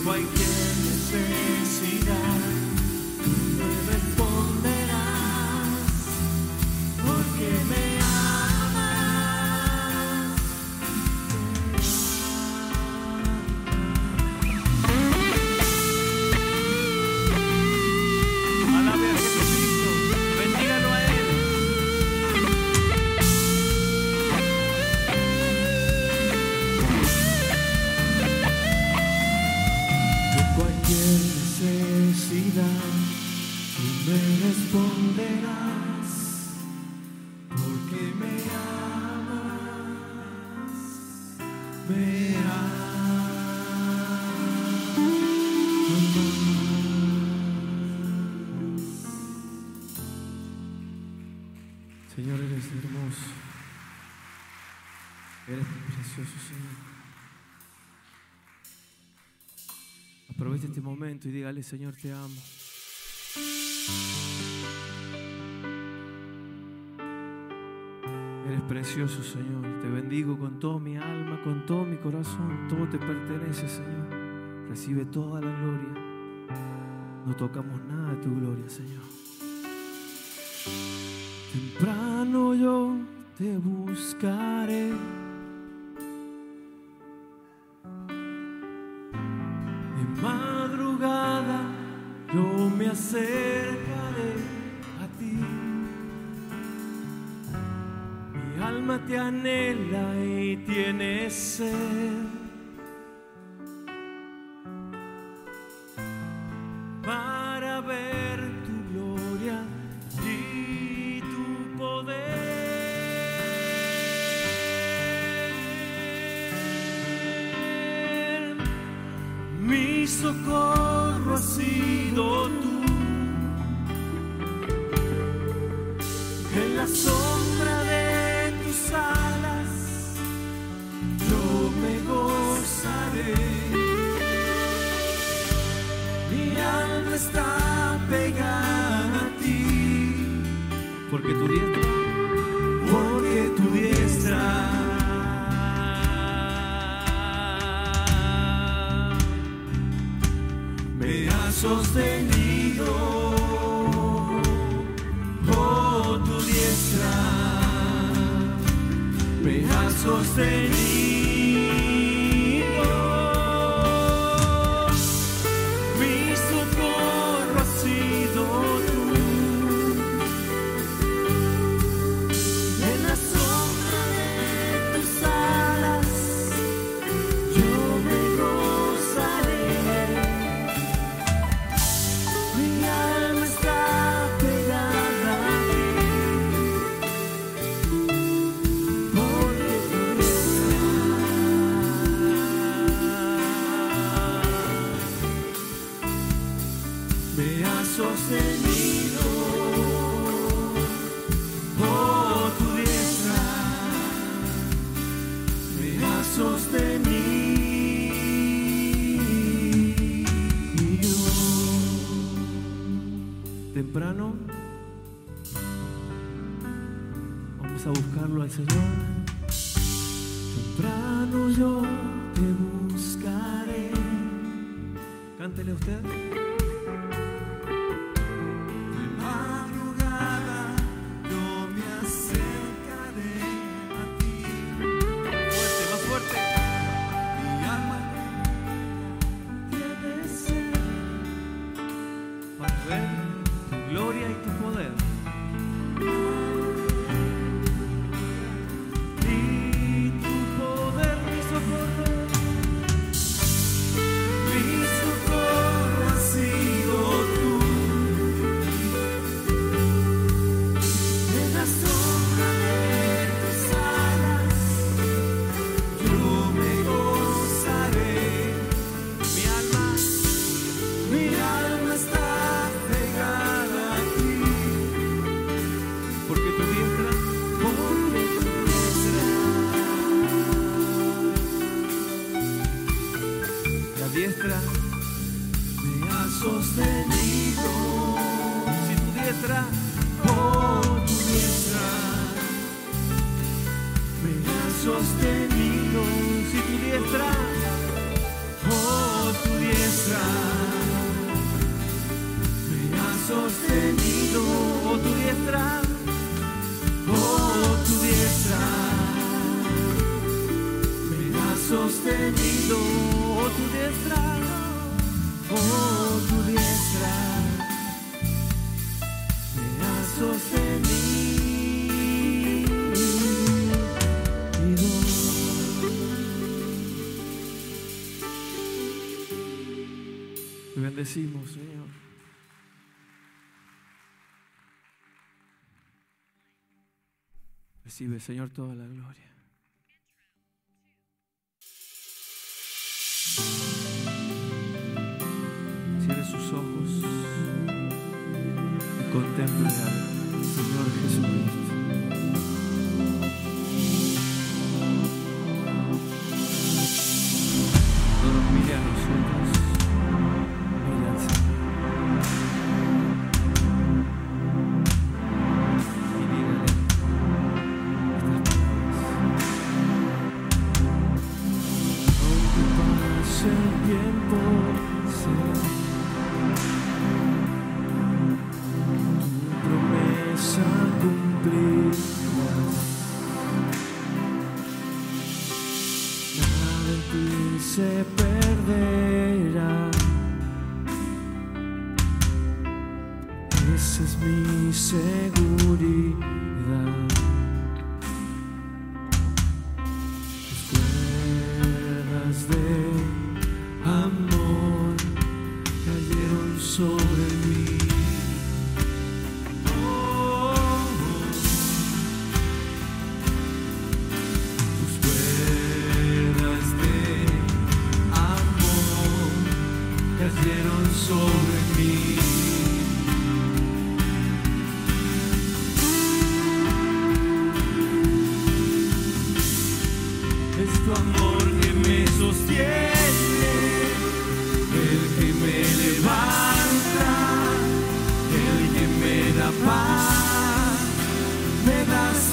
ser 0.04 0.33
y 61.22 61.30
dígale, 61.30 61.62
Señor, 61.62 61.94
te 61.94 62.12
amo. 62.12 62.34
Eres 68.46 68.62
precioso, 68.68 69.22
Señor. 69.22 69.80
Te 69.80 69.88
bendigo 69.88 70.38
con 70.38 70.58
toda 70.58 70.78
mi 70.78 70.96
alma, 70.96 71.40
con 71.44 71.64
todo 71.66 71.84
mi 71.84 71.96
corazón. 71.98 72.66
Todo 72.68 72.88
te 72.88 72.98
pertenece, 72.98 73.68
Señor. 73.68 74.08
Recibe 74.68 75.04
toda 75.06 75.40
la 75.40 75.50
gloria. 75.60 75.94
No 77.26 77.36
tocamos 77.36 77.80
nada 77.84 78.14
de 78.14 78.22
tu 78.22 78.34
gloria, 78.34 78.68
Señor. 78.68 79.04
Temprano 81.52 82.54
yo 82.54 82.96
te 83.38 83.56
buscaré. 83.58 84.92
Acercaré 93.14 94.32
a 95.02 95.06
ti. 95.18 95.36
Mi 98.34 98.62
alma 98.62 98.98
te 99.06 99.18
anhela 99.18 100.06
y 100.20 100.56
tiene 100.66 101.30
sed. 101.30 102.23
al 218.24 218.50
Señor. 218.50 218.68
Temprano 220.76 221.50
yo 221.50 221.82
te 222.34 222.90
buscaré. 222.90 223.90
Cántele 225.38 225.74
usted. 225.74 226.33
bendecimos, 330.94 331.50
Señor. 331.50 331.88
Recibe, 337.84 338.20
Señor, 338.20 338.50
toda 338.50 338.76
la 338.76 338.86
gloria. 338.86 339.33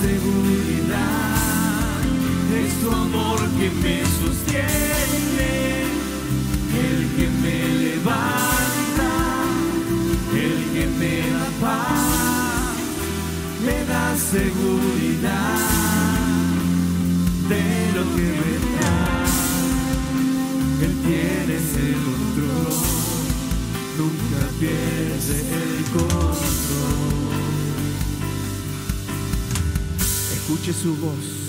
seguridad, 0.02 2.02
es 2.64 2.72
tu 2.82 2.90
amor 2.92 3.40
que 3.58 3.68
me 3.84 3.98
sostiene, 4.20 5.54
el 6.86 6.98
que 7.16 7.28
me 7.44 7.58
levanta, 7.86 9.12
el 10.34 10.58
que 10.74 10.86
me 11.00 11.16
da 11.36 11.48
paz, 11.62 12.76
me 13.66 13.78
da 13.86 14.06
seguridad 14.18 15.60
de 17.50 17.64
lo 17.96 18.04
que 18.16 18.28
me 18.42 18.54
da. 18.80 19.00
Él 20.84 20.94
tiene 21.06 21.56
el 21.58 21.96
control, 22.08 22.76
nunca 24.00 24.42
pierde 24.60 25.36
el 25.62 25.76
control. 25.94 27.61
Escute 30.52 30.72
esse 30.72 30.88
voz. 30.88 31.41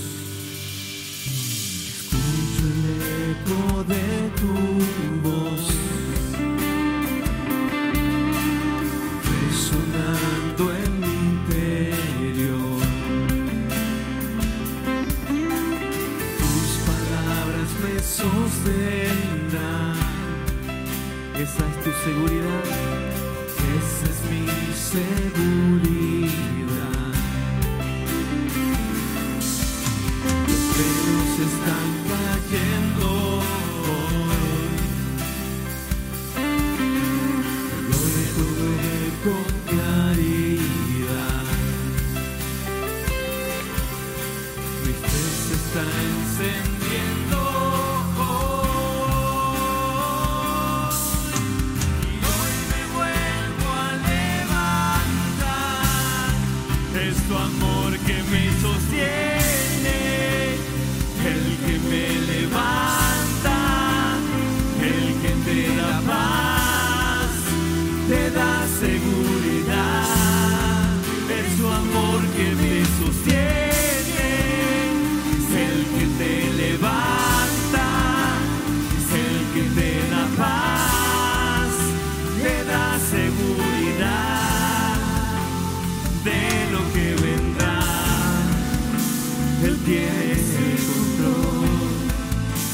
Él 89.64 89.79
tiene 89.85 90.33
el 90.33 90.79
control, 90.88 91.68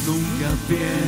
nunca 0.07 0.49
pierde. 0.67 1.08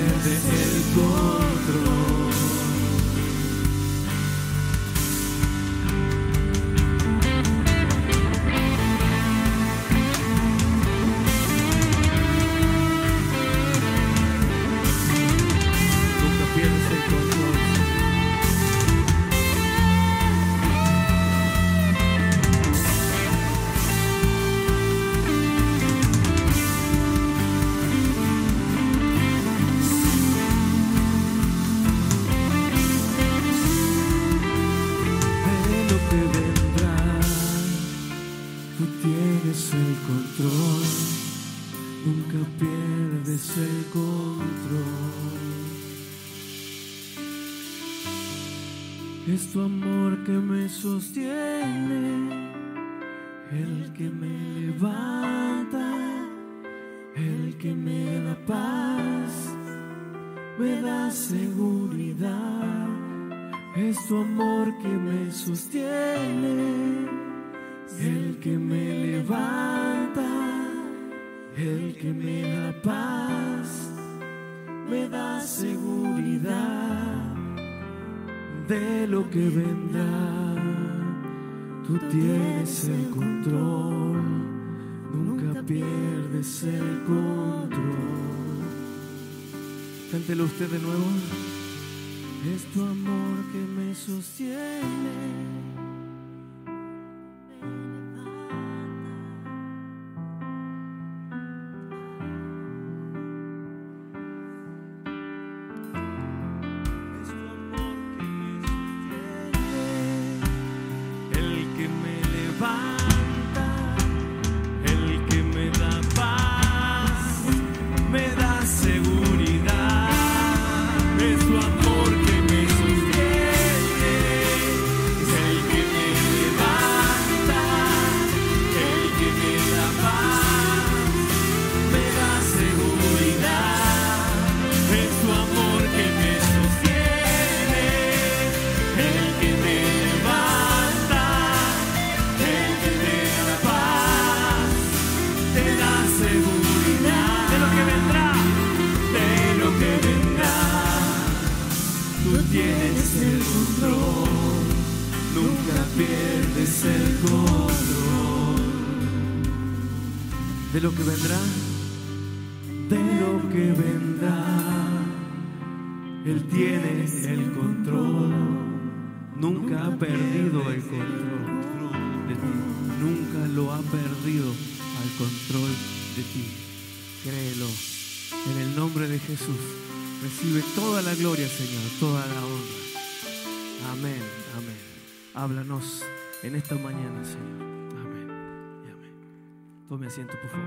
Asiento, 190.11 190.37
por 190.41 190.51
favor. 190.51 190.67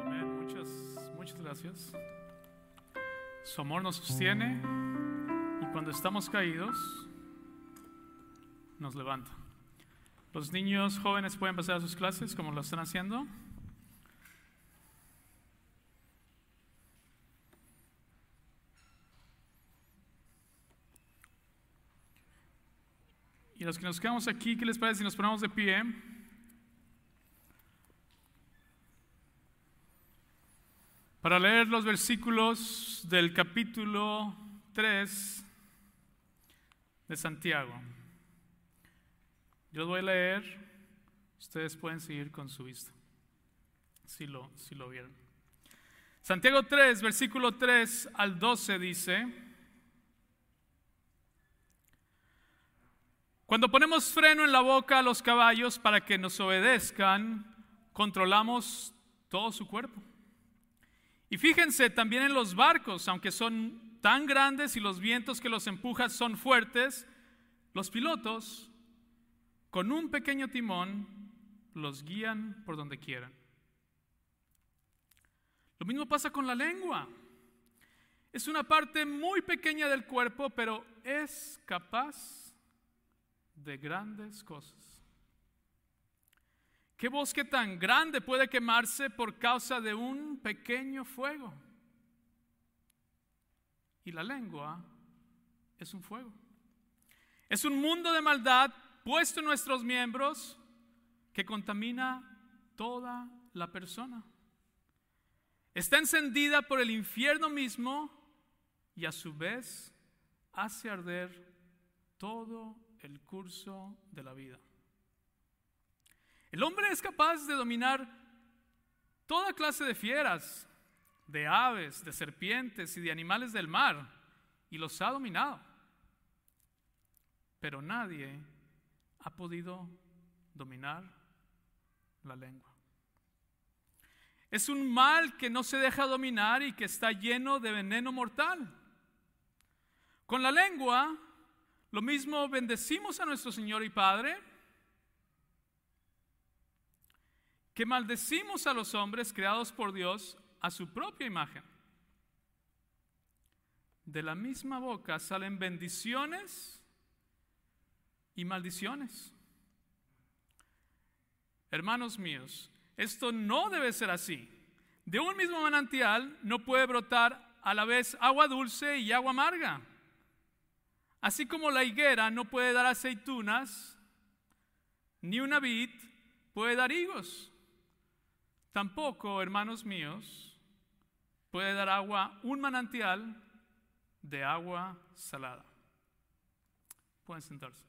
Amén. 0.00 0.36
Muchas, 0.42 0.68
muchas 1.16 1.38
gracias. 1.40 1.92
Su 3.42 3.62
amor 3.62 3.82
nos 3.82 3.96
sostiene 3.96 4.60
y 5.62 5.64
cuando 5.72 5.90
estamos 5.90 6.28
caídos 6.28 6.76
nos 8.78 8.94
levanta. 8.94 9.30
Los 10.34 10.52
niños 10.52 10.98
jóvenes 10.98 11.36
pueden 11.36 11.56
pasar 11.56 11.76
a 11.76 11.80
sus 11.80 11.96
clases 11.96 12.34
como 12.34 12.52
lo 12.52 12.60
están 12.60 12.80
haciendo. 12.80 13.26
Y 23.58 23.64
los 23.64 23.78
que 23.78 23.84
nos 23.84 24.00
quedamos 24.00 24.28
aquí, 24.28 24.56
¿qué 24.56 24.64
les 24.64 24.78
parece 24.78 24.98
si 24.98 25.04
nos 25.04 25.16
ponemos 25.16 25.40
de 25.40 25.48
pie? 25.48 25.82
para 31.20 31.38
leer 31.38 31.66
los 31.66 31.84
versículos 31.84 33.02
del 33.08 33.34
capítulo 33.34 34.34
3 34.72 35.44
de 37.08 37.16
Santiago. 37.16 37.74
Yo 39.72 39.80
los 39.80 39.88
voy 39.88 39.98
a 39.98 40.04
leer, 40.04 40.58
ustedes 41.38 41.76
pueden 41.76 42.00
seguir 42.00 42.30
con 42.30 42.48
su 42.48 42.64
vista, 42.64 42.92
si 44.06 44.26
lo, 44.26 44.50
si 44.56 44.74
lo 44.74 44.88
vieron. 44.88 45.12
Santiago 46.22 46.62
3, 46.62 47.02
versículo 47.02 47.56
3 47.56 48.10
al 48.14 48.38
12 48.38 48.78
dice, 48.78 49.26
cuando 53.48 53.70
ponemos 53.70 54.12
freno 54.12 54.44
en 54.44 54.52
la 54.52 54.60
boca 54.60 54.98
a 54.98 55.02
los 55.02 55.22
caballos 55.22 55.78
para 55.78 56.04
que 56.04 56.18
nos 56.18 56.38
obedezcan, 56.38 57.46
controlamos 57.94 58.94
todo 59.30 59.52
su 59.52 59.66
cuerpo. 59.66 60.02
Y 61.30 61.38
fíjense 61.38 61.88
también 61.88 62.24
en 62.24 62.34
los 62.34 62.54
barcos, 62.54 63.08
aunque 63.08 63.30
son 63.32 64.00
tan 64.02 64.26
grandes 64.26 64.76
y 64.76 64.80
los 64.80 65.00
vientos 65.00 65.40
que 65.40 65.48
los 65.48 65.66
empujan 65.66 66.10
son 66.10 66.36
fuertes, 66.36 67.06
los 67.72 67.88
pilotos 67.88 68.70
con 69.70 69.92
un 69.92 70.10
pequeño 70.10 70.48
timón 70.48 71.08
los 71.72 72.04
guían 72.04 72.62
por 72.66 72.76
donde 72.76 72.98
quieran. 72.98 73.32
Lo 75.78 75.86
mismo 75.86 76.04
pasa 76.04 76.28
con 76.28 76.46
la 76.46 76.54
lengua. 76.54 77.08
Es 78.30 78.46
una 78.46 78.62
parte 78.62 79.06
muy 79.06 79.40
pequeña 79.40 79.88
del 79.88 80.04
cuerpo, 80.04 80.50
pero 80.50 80.84
es 81.02 81.58
capaz 81.64 82.47
de 83.64 83.76
grandes 83.76 84.42
cosas. 84.42 85.02
¿Qué 86.96 87.08
bosque 87.08 87.44
tan 87.44 87.78
grande 87.78 88.20
puede 88.20 88.48
quemarse 88.48 89.08
por 89.08 89.38
causa 89.38 89.80
de 89.80 89.94
un 89.94 90.40
pequeño 90.40 91.04
fuego? 91.04 91.54
Y 94.04 94.10
la 94.10 94.24
lengua 94.24 94.84
es 95.78 95.94
un 95.94 96.02
fuego. 96.02 96.32
Es 97.48 97.64
un 97.64 97.80
mundo 97.80 98.12
de 98.12 98.20
maldad 98.20 98.72
puesto 99.04 99.40
en 99.40 99.46
nuestros 99.46 99.84
miembros 99.84 100.58
que 101.32 101.44
contamina 101.44 102.22
toda 102.74 103.30
la 103.52 103.70
persona. 103.70 104.24
Está 105.72 105.98
encendida 105.98 106.62
por 106.62 106.80
el 106.80 106.90
infierno 106.90 107.48
mismo 107.48 108.10
y 108.96 109.04
a 109.04 109.12
su 109.12 109.32
vez 109.32 109.94
hace 110.52 110.90
arder 110.90 111.54
todo 112.18 112.76
el 113.02 113.20
curso 113.20 113.96
de 114.10 114.22
la 114.22 114.32
vida. 114.32 114.58
El 116.50 116.62
hombre 116.62 116.88
es 116.90 117.02
capaz 117.02 117.46
de 117.46 117.54
dominar 117.54 118.08
toda 119.26 119.52
clase 119.52 119.84
de 119.84 119.94
fieras, 119.94 120.66
de 121.26 121.46
aves, 121.46 122.04
de 122.04 122.12
serpientes 122.12 122.96
y 122.96 123.00
de 123.00 123.12
animales 123.12 123.52
del 123.52 123.68
mar, 123.68 124.08
y 124.70 124.78
los 124.78 125.00
ha 125.02 125.10
dominado. 125.10 125.60
Pero 127.60 127.82
nadie 127.82 128.40
ha 129.20 129.30
podido 129.30 129.88
dominar 130.54 131.04
la 132.24 132.36
lengua. 132.36 132.68
Es 134.50 134.68
un 134.70 134.90
mal 134.90 135.36
que 135.36 135.50
no 135.50 135.62
se 135.62 135.76
deja 135.76 136.06
dominar 136.06 136.62
y 136.62 136.72
que 136.72 136.86
está 136.86 137.12
lleno 137.12 137.60
de 137.60 137.72
veneno 137.72 138.12
mortal. 138.12 138.74
Con 140.24 140.42
la 140.42 140.50
lengua, 140.50 141.14
lo 141.90 142.02
mismo 142.02 142.48
bendecimos 142.48 143.18
a 143.20 143.24
nuestro 143.24 143.50
Señor 143.50 143.82
y 143.82 143.90
Padre, 143.90 144.36
que 147.72 147.86
maldecimos 147.86 148.66
a 148.66 148.74
los 148.74 148.94
hombres 148.94 149.32
creados 149.32 149.72
por 149.72 149.92
Dios 149.92 150.36
a 150.60 150.70
su 150.70 150.88
propia 150.92 151.26
imagen. 151.26 151.62
De 154.04 154.22
la 154.22 154.34
misma 154.34 154.78
boca 154.78 155.18
salen 155.18 155.58
bendiciones 155.58 156.82
y 158.34 158.44
maldiciones. 158.44 159.32
Hermanos 161.70 162.18
míos, 162.18 162.70
esto 162.96 163.32
no 163.32 163.70
debe 163.70 163.92
ser 163.92 164.10
así. 164.10 164.48
De 165.04 165.20
un 165.20 165.36
mismo 165.36 165.60
manantial 165.60 166.38
no 166.42 166.58
puede 166.58 166.86
brotar 166.86 167.56
a 167.62 167.74
la 167.74 167.84
vez 167.84 168.16
agua 168.20 168.48
dulce 168.48 168.98
y 168.98 169.12
agua 169.12 169.30
amarga. 169.30 169.80
Así 171.20 171.46
como 171.46 171.70
la 171.70 171.84
higuera 171.84 172.30
no 172.30 172.44
puede 172.44 172.72
dar 172.72 172.86
aceitunas, 172.86 173.98
ni 175.20 175.40
una 175.40 175.58
vid 175.58 175.90
puede 176.52 176.76
dar 176.76 176.92
higos. 176.92 177.52
Tampoco, 178.72 179.42
hermanos 179.42 179.84
míos, 179.84 180.56
puede 181.50 181.72
dar 181.72 181.88
agua 181.88 182.38
un 182.42 182.60
manantial 182.60 183.42
de 184.22 184.44
agua 184.44 184.96
salada. 185.14 185.64
Pueden 187.24 187.42
sentarse. 187.42 187.84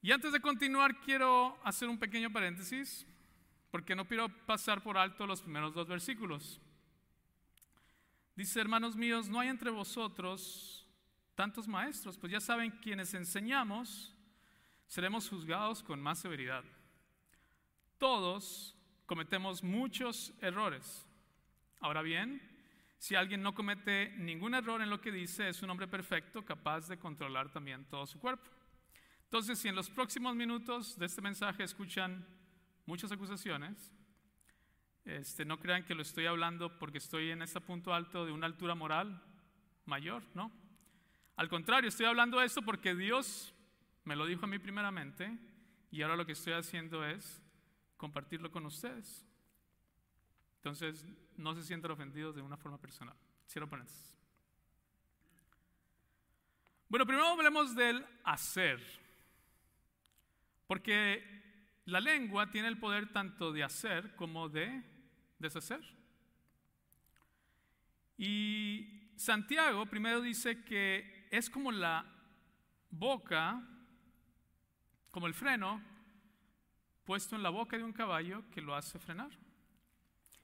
Y 0.00 0.10
antes 0.10 0.32
de 0.32 0.40
continuar, 0.40 1.00
quiero 1.00 1.58
hacer 1.62 1.88
un 1.88 1.98
pequeño 1.98 2.32
paréntesis, 2.32 3.06
porque 3.70 3.94
no 3.94 4.06
quiero 4.06 4.28
pasar 4.46 4.82
por 4.82 4.98
alto 4.98 5.26
los 5.26 5.42
primeros 5.42 5.74
dos 5.74 5.86
versículos. 5.86 6.60
Dice, 8.34 8.60
hermanos 8.60 8.96
míos, 8.96 9.28
no 9.28 9.40
hay 9.40 9.48
entre 9.48 9.70
vosotros 9.70 10.86
tantos 11.34 11.68
maestros, 11.68 12.18
pues 12.18 12.32
ya 12.32 12.40
saben, 12.40 12.70
quienes 12.70 13.14
enseñamos, 13.14 14.14
seremos 14.86 15.28
juzgados 15.28 15.82
con 15.82 16.00
más 16.00 16.18
severidad. 16.18 16.64
Todos 17.98 18.76
cometemos 19.06 19.62
muchos 19.62 20.32
errores. 20.40 21.06
Ahora 21.80 22.02
bien, 22.02 22.40
si 22.98 23.14
alguien 23.14 23.42
no 23.42 23.54
comete 23.54 24.14
ningún 24.16 24.54
error 24.54 24.80
en 24.80 24.88
lo 24.88 25.00
que 25.00 25.10
dice, 25.10 25.48
es 25.48 25.62
un 25.62 25.70
hombre 25.70 25.88
perfecto, 25.88 26.44
capaz 26.44 26.88
de 26.88 26.98
controlar 26.98 27.50
también 27.50 27.84
todo 27.86 28.06
su 28.06 28.18
cuerpo. 28.18 28.48
Entonces, 29.24 29.58
si 29.58 29.68
en 29.68 29.74
los 29.74 29.90
próximos 29.90 30.36
minutos 30.36 30.98
de 30.98 31.06
este 31.06 31.20
mensaje 31.20 31.64
escuchan 31.64 32.26
muchas 32.86 33.10
acusaciones, 33.10 33.92
este, 35.04 35.44
no 35.44 35.58
crean 35.58 35.84
que 35.84 35.94
lo 35.94 36.02
estoy 36.02 36.26
hablando 36.26 36.78
porque 36.78 36.98
estoy 36.98 37.30
en 37.30 37.42
este 37.42 37.60
punto 37.60 37.92
alto 37.92 38.24
de 38.24 38.32
una 38.32 38.46
altura 38.46 38.74
moral 38.74 39.22
mayor, 39.84 40.22
¿no? 40.34 40.52
Al 41.36 41.48
contrario, 41.48 41.88
estoy 41.88 42.06
hablando 42.06 42.38
de 42.38 42.46
esto 42.46 42.62
porque 42.62 42.94
Dios 42.94 43.54
me 44.04 44.16
lo 44.16 44.26
dijo 44.26 44.44
a 44.44 44.48
mí 44.48 44.58
primeramente 44.58 45.38
y 45.90 46.02
ahora 46.02 46.16
lo 46.16 46.26
que 46.26 46.32
estoy 46.32 46.52
haciendo 46.52 47.04
es 47.04 47.42
compartirlo 47.96 48.50
con 48.50 48.66
ustedes. 48.66 49.26
Entonces, 50.56 51.06
no 51.36 51.54
se 51.54 51.62
sientan 51.62 51.90
ofendidos 51.90 52.36
de 52.36 52.42
una 52.42 52.56
forma 52.56 52.78
personal. 52.78 53.16
Cierro 53.48 53.68
paréntesis. 53.68 54.16
Bueno, 56.88 57.06
primero 57.06 57.26
hablemos 57.26 57.74
del 57.74 58.06
hacer. 58.22 58.80
Porque 60.66 61.42
la 61.86 62.00
lengua 62.00 62.50
tiene 62.50 62.68
el 62.68 62.78
poder 62.78 63.12
tanto 63.12 63.52
de 63.52 63.64
hacer 63.64 64.14
como 64.14 64.48
de 64.48 64.91
deshacer. 65.42 65.80
Y 68.16 69.10
Santiago 69.16 69.86
primero 69.86 70.20
dice 70.20 70.64
que 70.64 71.28
es 71.30 71.50
como 71.50 71.70
la 71.70 72.04
boca, 72.90 73.62
como 75.10 75.26
el 75.26 75.34
freno 75.34 75.82
puesto 77.04 77.36
en 77.36 77.42
la 77.42 77.50
boca 77.50 77.76
de 77.76 77.84
un 77.84 77.92
caballo 77.92 78.44
que 78.50 78.62
lo 78.62 78.74
hace 78.74 78.98
frenar. 78.98 79.30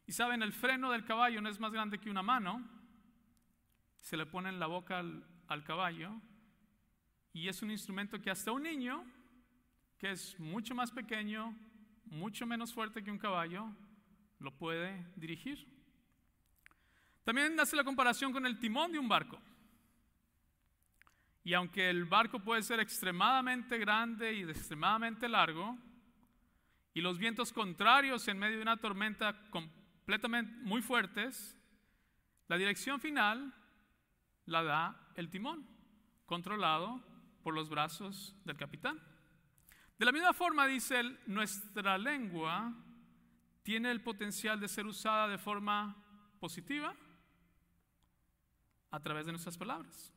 Y 0.07 0.13
saben, 0.13 0.43
el 0.43 0.53
freno 0.53 0.91
del 0.91 1.05
caballo 1.05 1.41
no 1.41 1.49
es 1.49 1.61
más 1.61 1.73
grande 1.73 1.99
que 1.99 2.11
una 2.11 2.23
mano, 2.23 2.67
se 3.97 4.17
le 4.17 4.27
pone 4.27 4.49
en 4.49 4.59
la 4.59 4.67
boca 4.67 4.99
al, 4.99 5.25
al 5.49 5.65
caballo 5.65 6.13
y 7.33 7.49
es 7.49 7.63
un 7.63 7.71
instrumento 7.71 8.21
que 8.21 8.31
hasta 8.31 8.53
un 8.53 8.63
niño 8.63 9.05
que 9.99 10.13
es 10.13 10.39
mucho 10.39 10.75
más 10.75 10.91
pequeño, 10.91 11.55
mucho 12.07 12.47
menos 12.47 12.73
fuerte 12.73 13.03
que 13.03 13.11
un 13.11 13.19
caballo, 13.19 13.71
lo 14.41 14.53
puede 14.53 15.07
dirigir. 15.17 15.67
También 17.25 17.59
hace 17.61 17.77
la 17.77 17.85
comparación 17.85 18.33
con 18.33 18.47
el 18.47 18.59
timón 18.59 18.93
de 18.93 18.99
un 18.99 19.09
barco. 19.09 19.41
Y 21.45 21.55
aunque 21.55 21.89
el 21.89 22.05
barco 22.05 22.41
puede 22.41 22.63
ser 22.63 22.81
extremadamente 22.81 23.79
grande 23.79 24.33
y 24.33 24.43
extremadamente 24.43 25.29
largo, 25.29 25.79
y 26.95 27.01
los 27.01 27.19
vientos 27.19 27.53
contrarios 27.53 28.27
en 28.29 28.39
medio 28.39 28.57
de 28.57 28.63
una 28.63 28.77
tormenta 28.77 29.41
completamente 29.51 30.53
muy 30.63 30.83
fuertes, 30.83 31.57
la 32.49 32.57
dirección 32.57 33.01
final 33.01 33.55
la 34.47 34.63
da 34.63 35.09
el 35.15 35.31
timón, 35.31 35.67
controlado 36.27 37.03
por 37.43 37.55
los 37.55 37.69
brazos 37.69 38.35
del 38.45 38.57
capitán. 38.57 39.01
De 39.99 40.07
la 40.07 40.13
misma 40.13 40.33
forma, 40.33 40.67
dice 40.67 41.01
él, 41.01 41.21
nuestra 41.27 41.99
lengua 41.99 42.75
tiene 43.69 43.91
el 43.91 44.01
potencial 44.01 44.59
de 44.59 44.67
ser 44.67 44.87
usada 44.87 45.29
de 45.29 45.37
forma 45.37 45.95
positiva 46.41 46.97
a 48.91 48.99
través 48.99 49.27
de 49.27 49.33
nuestras 49.33 49.59
palabras. 49.59 50.11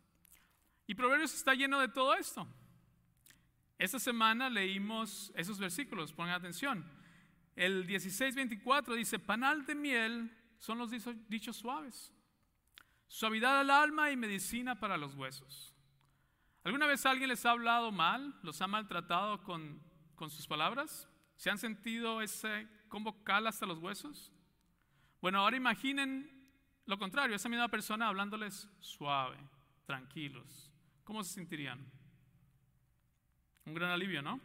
Y 0.88 0.96
Proverbios 0.96 1.34
está 1.34 1.54
lleno 1.54 1.78
de 1.82 1.90
todo 1.90 2.14
esto. 2.14 2.48
Esta 3.78 4.00
semana 4.00 4.50
leímos 4.50 5.34
esos 5.36 5.60
versículos, 5.60 6.14
pongan 6.14 6.36
atención. 6.36 6.90
El 7.54 7.86
16:24 7.88 8.96
dice, 8.96 9.20
panal 9.20 9.66
de 9.66 9.76
miel 9.76 10.32
son 10.58 10.78
los 10.78 10.90
dichos 11.28 11.58
suaves, 11.58 12.10
suavidad 13.10 13.60
al 13.60 13.70
alma 13.70 14.12
y 14.12 14.16
medicina 14.16 14.80
para 14.80 14.96
los 14.96 15.14
huesos. 15.16 15.76
¿Alguna 16.64 16.88
vez 16.88 17.06
alguien 17.06 17.28
les 17.28 17.46
ha 17.46 17.52
hablado 17.52 17.92
mal? 17.92 18.34
¿Los 18.44 18.62
ha 18.62 18.68
maltratado 18.68 19.44
con, 19.44 19.84
sus 20.30 20.48
palabras? 20.48 21.10
¿Se 21.36 21.50
han 21.50 21.58
sentido 21.58 22.22
ese 22.22 22.80
combo 22.92 23.24
cal 23.24 23.48
hasta 23.48 23.66
los 23.66 23.80
huesos? 23.80 24.32
Bueno, 25.22 25.40
ahora 25.40 25.58
imaginen 25.58 26.42
lo 26.86 27.00
contrario, 27.00 27.38
esa 27.38 27.48
misma 27.48 27.70
persona 27.70 28.10
hablándoles 28.10 28.68
suave, 28.82 29.38
tranquilos. 29.86 30.70
¿Cómo 31.06 31.24
se 31.24 31.34
sentirían? 31.34 31.80
Un 33.66 33.74
gran 33.74 33.92
alivio, 33.92 34.22
¿no? 34.22 34.42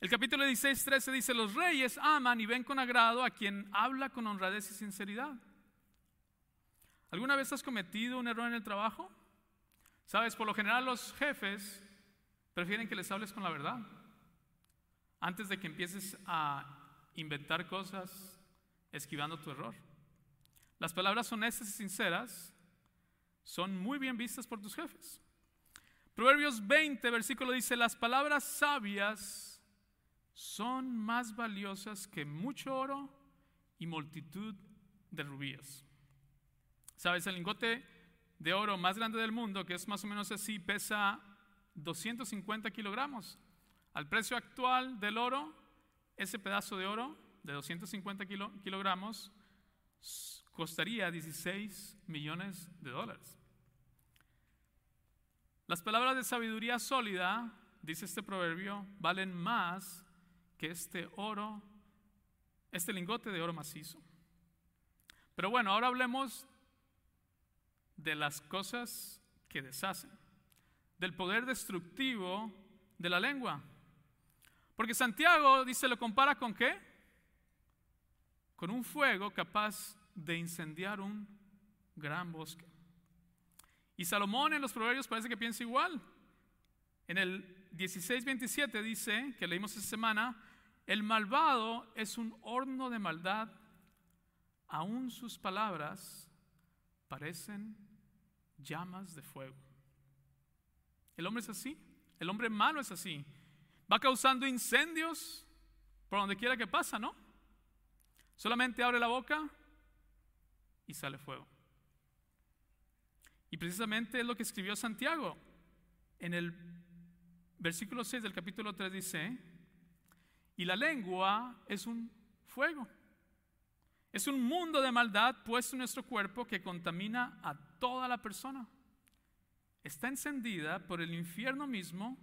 El 0.00 0.08
capítulo 0.08 0.44
16, 0.44 0.84
13 0.84 1.12
dice, 1.12 1.34
los 1.34 1.54
reyes 1.54 1.98
aman 1.98 2.40
y 2.40 2.46
ven 2.46 2.64
con 2.64 2.78
agrado 2.78 3.22
a 3.22 3.28
quien 3.28 3.68
habla 3.72 4.08
con 4.08 4.26
honradez 4.26 4.70
y 4.70 4.74
sinceridad. 4.74 5.34
¿Alguna 7.10 7.36
vez 7.36 7.52
has 7.52 7.62
cometido 7.62 8.18
un 8.18 8.28
error 8.28 8.46
en 8.46 8.54
el 8.54 8.62
trabajo? 8.62 9.12
Sabes, 10.06 10.34
por 10.34 10.46
lo 10.46 10.54
general 10.54 10.86
los 10.86 11.12
jefes 11.14 11.84
prefieren 12.54 12.88
que 12.88 12.94
les 12.94 13.10
hables 13.10 13.34
con 13.34 13.42
la 13.42 13.50
verdad. 13.50 13.80
Antes 15.20 15.50
de 15.50 15.60
que 15.60 15.66
empieces 15.66 16.16
a 16.26 16.77
inventar 17.20 17.66
cosas 17.66 18.38
esquivando 18.92 19.38
tu 19.38 19.50
error. 19.50 19.74
Las 20.78 20.92
palabras 20.92 21.30
honestas 21.32 21.68
y 21.68 21.72
sinceras 21.72 22.54
son 23.42 23.76
muy 23.76 23.98
bien 23.98 24.16
vistas 24.16 24.46
por 24.46 24.60
tus 24.60 24.74
jefes. 24.74 25.20
Proverbios 26.14 26.66
20, 26.66 27.10
versículo 27.10 27.52
dice, 27.52 27.76
las 27.76 27.96
palabras 27.96 28.44
sabias 28.44 29.62
son 30.32 30.96
más 30.96 31.34
valiosas 31.34 32.06
que 32.06 32.24
mucho 32.24 32.74
oro 32.74 33.12
y 33.78 33.86
multitud 33.86 34.54
de 35.10 35.22
rubíes. 35.22 35.84
Sabes, 36.96 37.26
el 37.26 37.34
lingote 37.34 37.84
de 38.38 38.52
oro 38.52 38.76
más 38.78 38.96
grande 38.96 39.18
del 39.18 39.32
mundo, 39.32 39.64
que 39.64 39.74
es 39.74 39.88
más 39.88 40.04
o 40.04 40.06
menos 40.06 40.30
así, 40.30 40.58
pesa 40.58 41.20
250 41.74 42.70
kilogramos. 42.70 43.38
Al 43.94 44.08
precio 44.08 44.36
actual 44.36 45.00
del 45.00 45.18
oro, 45.18 45.54
ese 46.18 46.38
pedazo 46.38 46.76
de 46.76 46.86
oro 46.86 47.16
de 47.42 47.52
250 47.52 48.26
kilogramos 48.26 49.32
costaría 50.52 51.10
16 51.10 51.96
millones 52.08 52.68
de 52.80 52.90
dólares. 52.90 53.38
Las 55.68 55.82
palabras 55.82 56.16
de 56.16 56.24
sabiduría 56.24 56.78
sólida, 56.78 57.52
dice 57.82 58.06
este 58.06 58.22
proverbio, 58.22 58.86
valen 58.98 59.32
más 59.32 60.04
que 60.56 60.70
este 60.70 61.08
oro, 61.16 61.62
este 62.72 62.92
lingote 62.92 63.30
de 63.30 63.40
oro 63.40 63.52
macizo. 63.52 64.02
Pero 65.36 65.50
bueno, 65.50 65.72
ahora 65.72 65.86
hablemos 65.86 66.46
de 67.96 68.16
las 68.16 68.40
cosas 68.40 69.22
que 69.48 69.62
deshacen, 69.62 70.10
del 70.98 71.14
poder 71.14 71.46
destructivo 71.46 72.52
de 72.98 73.10
la 73.10 73.20
lengua. 73.20 73.62
Porque 74.78 74.94
Santiago 74.94 75.64
dice, 75.64 75.88
lo 75.88 75.98
compara 75.98 76.36
con 76.36 76.54
qué? 76.54 76.78
Con 78.54 78.70
un 78.70 78.84
fuego 78.84 79.28
capaz 79.32 79.96
de 80.14 80.36
incendiar 80.36 81.00
un 81.00 81.26
gran 81.96 82.30
bosque. 82.30 82.64
Y 83.96 84.04
Salomón 84.04 84.52
en 84.52 84.62
los 84.62 84.72
proverbios 84.72 85.08
parece 85.08 85.28
que 85.28 85.36
piensa 85.36 85.64
igual. 85.64 86.00
En 87.08 87.18
el 87.18 87.68
16:27 87.76 88.80
dice, 88.80 89.34
que 89.36 89.48
leímos 89.48 89.76
esta 89.76 89.88
semana, 89.88 90.40
el 90.86 91.02
malvado 91.02 91.92
es 91.96 92.16
un 92.16 92.38
horno 92.42 92.88
de 92.88 93.00
maldad, 93.00 93.48
aún 94.68 95.10
sus 95.10 95.40
palabras 95.40 96.30
parecen 97.08 97.76
llamas 98.58 99.16
de 99.16 99.22
fuego. 99.22 99.56
El 101.16 101.26
hombre 101.26 101.40
es 101.40 101.48
así, 101.48 101.76
el 102.20 102.30
hombre 102.30 102.48
malo 102.48 102.80
es 102.80 102.92
así. 102.92 103.26
Va 103.90 103.98
causando 103.98 104.46
incendios 104.46 105.46
por 106.08 106.18
donde 106.20 106.36
quiera 106.36 106.56
que 106.56 106.66
pasa, 106.66 106.98
¿no? 106.98 107.14
Solamente 108.36 108.82
abre 108.82 108.98
la 108.98 109.08
boca 109.08 109.48
y 110.86 110.94
sale 110.94 111.18
fuego. 111.18 111.46
Y 113.50 113.56
precisamente 113.56 114.20
es 114.20 114.26
lo 114.26 114.36
que 114.36 114.42
escribió 114.42 114.76
Santiago. 114.76 115.36
En 116.18 116.34
el 116.34 116.54
versículo 117.58 118.04
6 118.04 118.22
del 118.22 118.32
capítulo 118.32 118.74
3 118.74 118.92
dice, 118.92 119.38
y 120.56 120.64
la 120.64 120.76
lengua 120.76 121.62
es 121.66 121.86
un 121.86 122.10
fuego. 122.46 122.86
Es 124.12 124.26
un 124.26 124.42
mundo 124.42 124.80
de 124.80 124.92
maldad 124.92 125.36
puesto 125.44 125.76
en 125.76 125.78
nuestro 125.78 126.02
cuerpo 126.02 126.46
que 126.46 126.62
contamina 126.62 127.38
a 127.42 127.54
toda 127.78 128.08
la 128.08 128.20
persona. 128.20 128.66
Está 129.82 130.08
encendida 130.08 130.86
por 130.86 131.00
el 131.00 131.14
infierno 131.14 131.66
mismo 131.66 132.18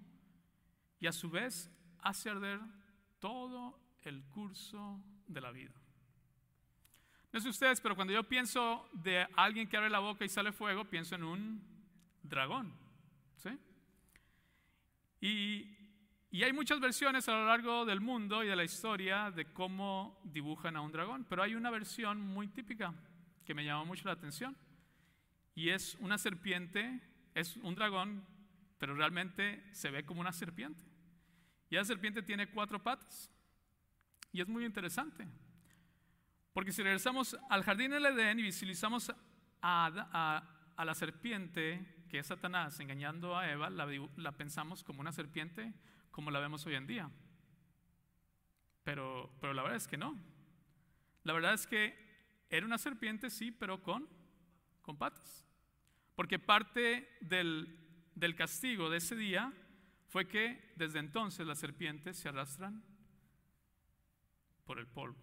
y 1.06 1.08
a 1.08 1.12
su 1.12 1.30
vez 1.30 1.70
hace 2.00 2.32
arder 2.32 2.60
todo 3.20 3.80
el 4.02 4.24
curso 4.24 5.00
de 5.28 5.40
la 5.40 5.52
vida. 5.52 5.72
No 7.32 7.40
sé 7.40 7.48
ustedes, 7.48 7.80
pero 7.80 7.96
cuando 7.96 8.12
yo 8.12 8.24
pienso 8.24 8.90
de 8.92 9.28
alguien 9.36 9.70
que 9.70 9.78
abre 9.78 9.92
la 9.92 10.00
boca 10.00 10.26
y 10.26 10.30
sale 10.30 10.52
fuego, 10.52 10.86
pienso 10.86 11.14
en 11.14 11.24
un 11.24 11.64
dragón. 12.24 12.74
¿sí? 13.36 13.52
Y, 15.22 15.78
y 16.32 16.42
hay 16.42 16.54
muchas 16.54 16.80
versiones 16.80 17.30
a 17.30 17.34
lo 17.34 17.46
largo 17.46 17.86
del 17.86 18.02
mundo 18.02 18.44
y 18.44 18.48
de 18.48 18.56
la 18.56 18.64
historia 18.64 19.30
de 19.30 19.46
cómo 19.54 20.20
dibujan 20.24 20.76
a 20.76 20.82
un 20.82 20.92
dragón, 20.92 21.24
pero 21.30 21.44
hay 21.44 21.54
una 21.54 21.70
versión 21.70 22.20
muy 22.20 22.48
típica 22.48 22.96
que 23.46 23.54
me 23.54 23.64
llamó 23.64 23.86
mucho 23.86 24.08
la 24.08 24.14
atención. 24.14 24.58
Y 25.54 25.70
es 25.70 25.98
una 26.00 26.18
serpiente, 26.18 27.00
es 27.36 27.58
un 27.58 27.76
dragón, 27.76 28.26
pero 28.80 28.96
realmente 28.96 29.64
se 29.72 29.92
ve 29.92 30.04
como 30.04 30.22
una 30.22 30.34
serpiente. 30.34 30.95
Y 31.70 31.76
la 31.76 31.86
serpiente 31.86 32.22
tiene 32.22 32.48
cuatro 32.48 32.82
patas. 32.82 33.30
Y 34.32 34.42
es 34.42 34.48
muy 34.48 34.66
interesante. 34.66 35.28
Porque 36.54 36.72
si 36.72 36.84
regresamos 36.84 37.38
al 37.50 37.64
jardín 37.64 37.92
del 37.92 38.06
Edén 38.06 38.40
y 38.40 38.44
visualizamos 38.44 39.12
a, 39.62 40.44
la 40.78 40.96
serpiente, 40.96 42.06
que 42.10 42.20
es 42.20 42.28
Satanás, 42.28 42.80
engañando 42.80 43.38
a 43.38 43.50
Eva, 43.50 43.70
la, 43.70 43.88
la, 44.16 44.32
pensamos 44.32 44.84
como 44.84 45.02
una 45.02 45.12
serpiente 45.12 45.74
como 46.12 46.32
la 46.32 46.40
vemos 46.40 46.66
hoy 46.66 46.76
en 46.76 46.88
día. 46.88 47.10
Pero, 48.84 49.36
pero 49.42 49.54
la 49.54 49.64
verdad 49.64 49.78
es 49.78 49.88
que 49.88 49.98
no. 49.98 50.18
La 51.24 51.34
verdad 51.34 51.54
es 51.54 51.66
que 51.66 51.98
era 52.50 52.66
una 52.66 52.78
serpiente, 52.78 53.30
sí, 53.30 53.52
pero 53.52 53.82
con, 53.82 54.08
con 54.82 54.98
patas. 54.98 55.46
Porque 56.16 56.40
parte 56.40 57.10
del, 57.22 57.78
del 58.14 58.36
castigo 58.36 58.90
de 58.90 58.98
ese 58.98 59.16
día 59.16 59.52
fue 60.16 60.30
que 60.30 60.72
desde 60.78 61.00
entonces 61.00 61.46
las 61.46 61.60
serpientes 61.60 62.16
se 62.16 62.30
arrastran 62.30 62.82
por 64.64 64.80
el 64.80 64.88
polvo. 64.88 65.20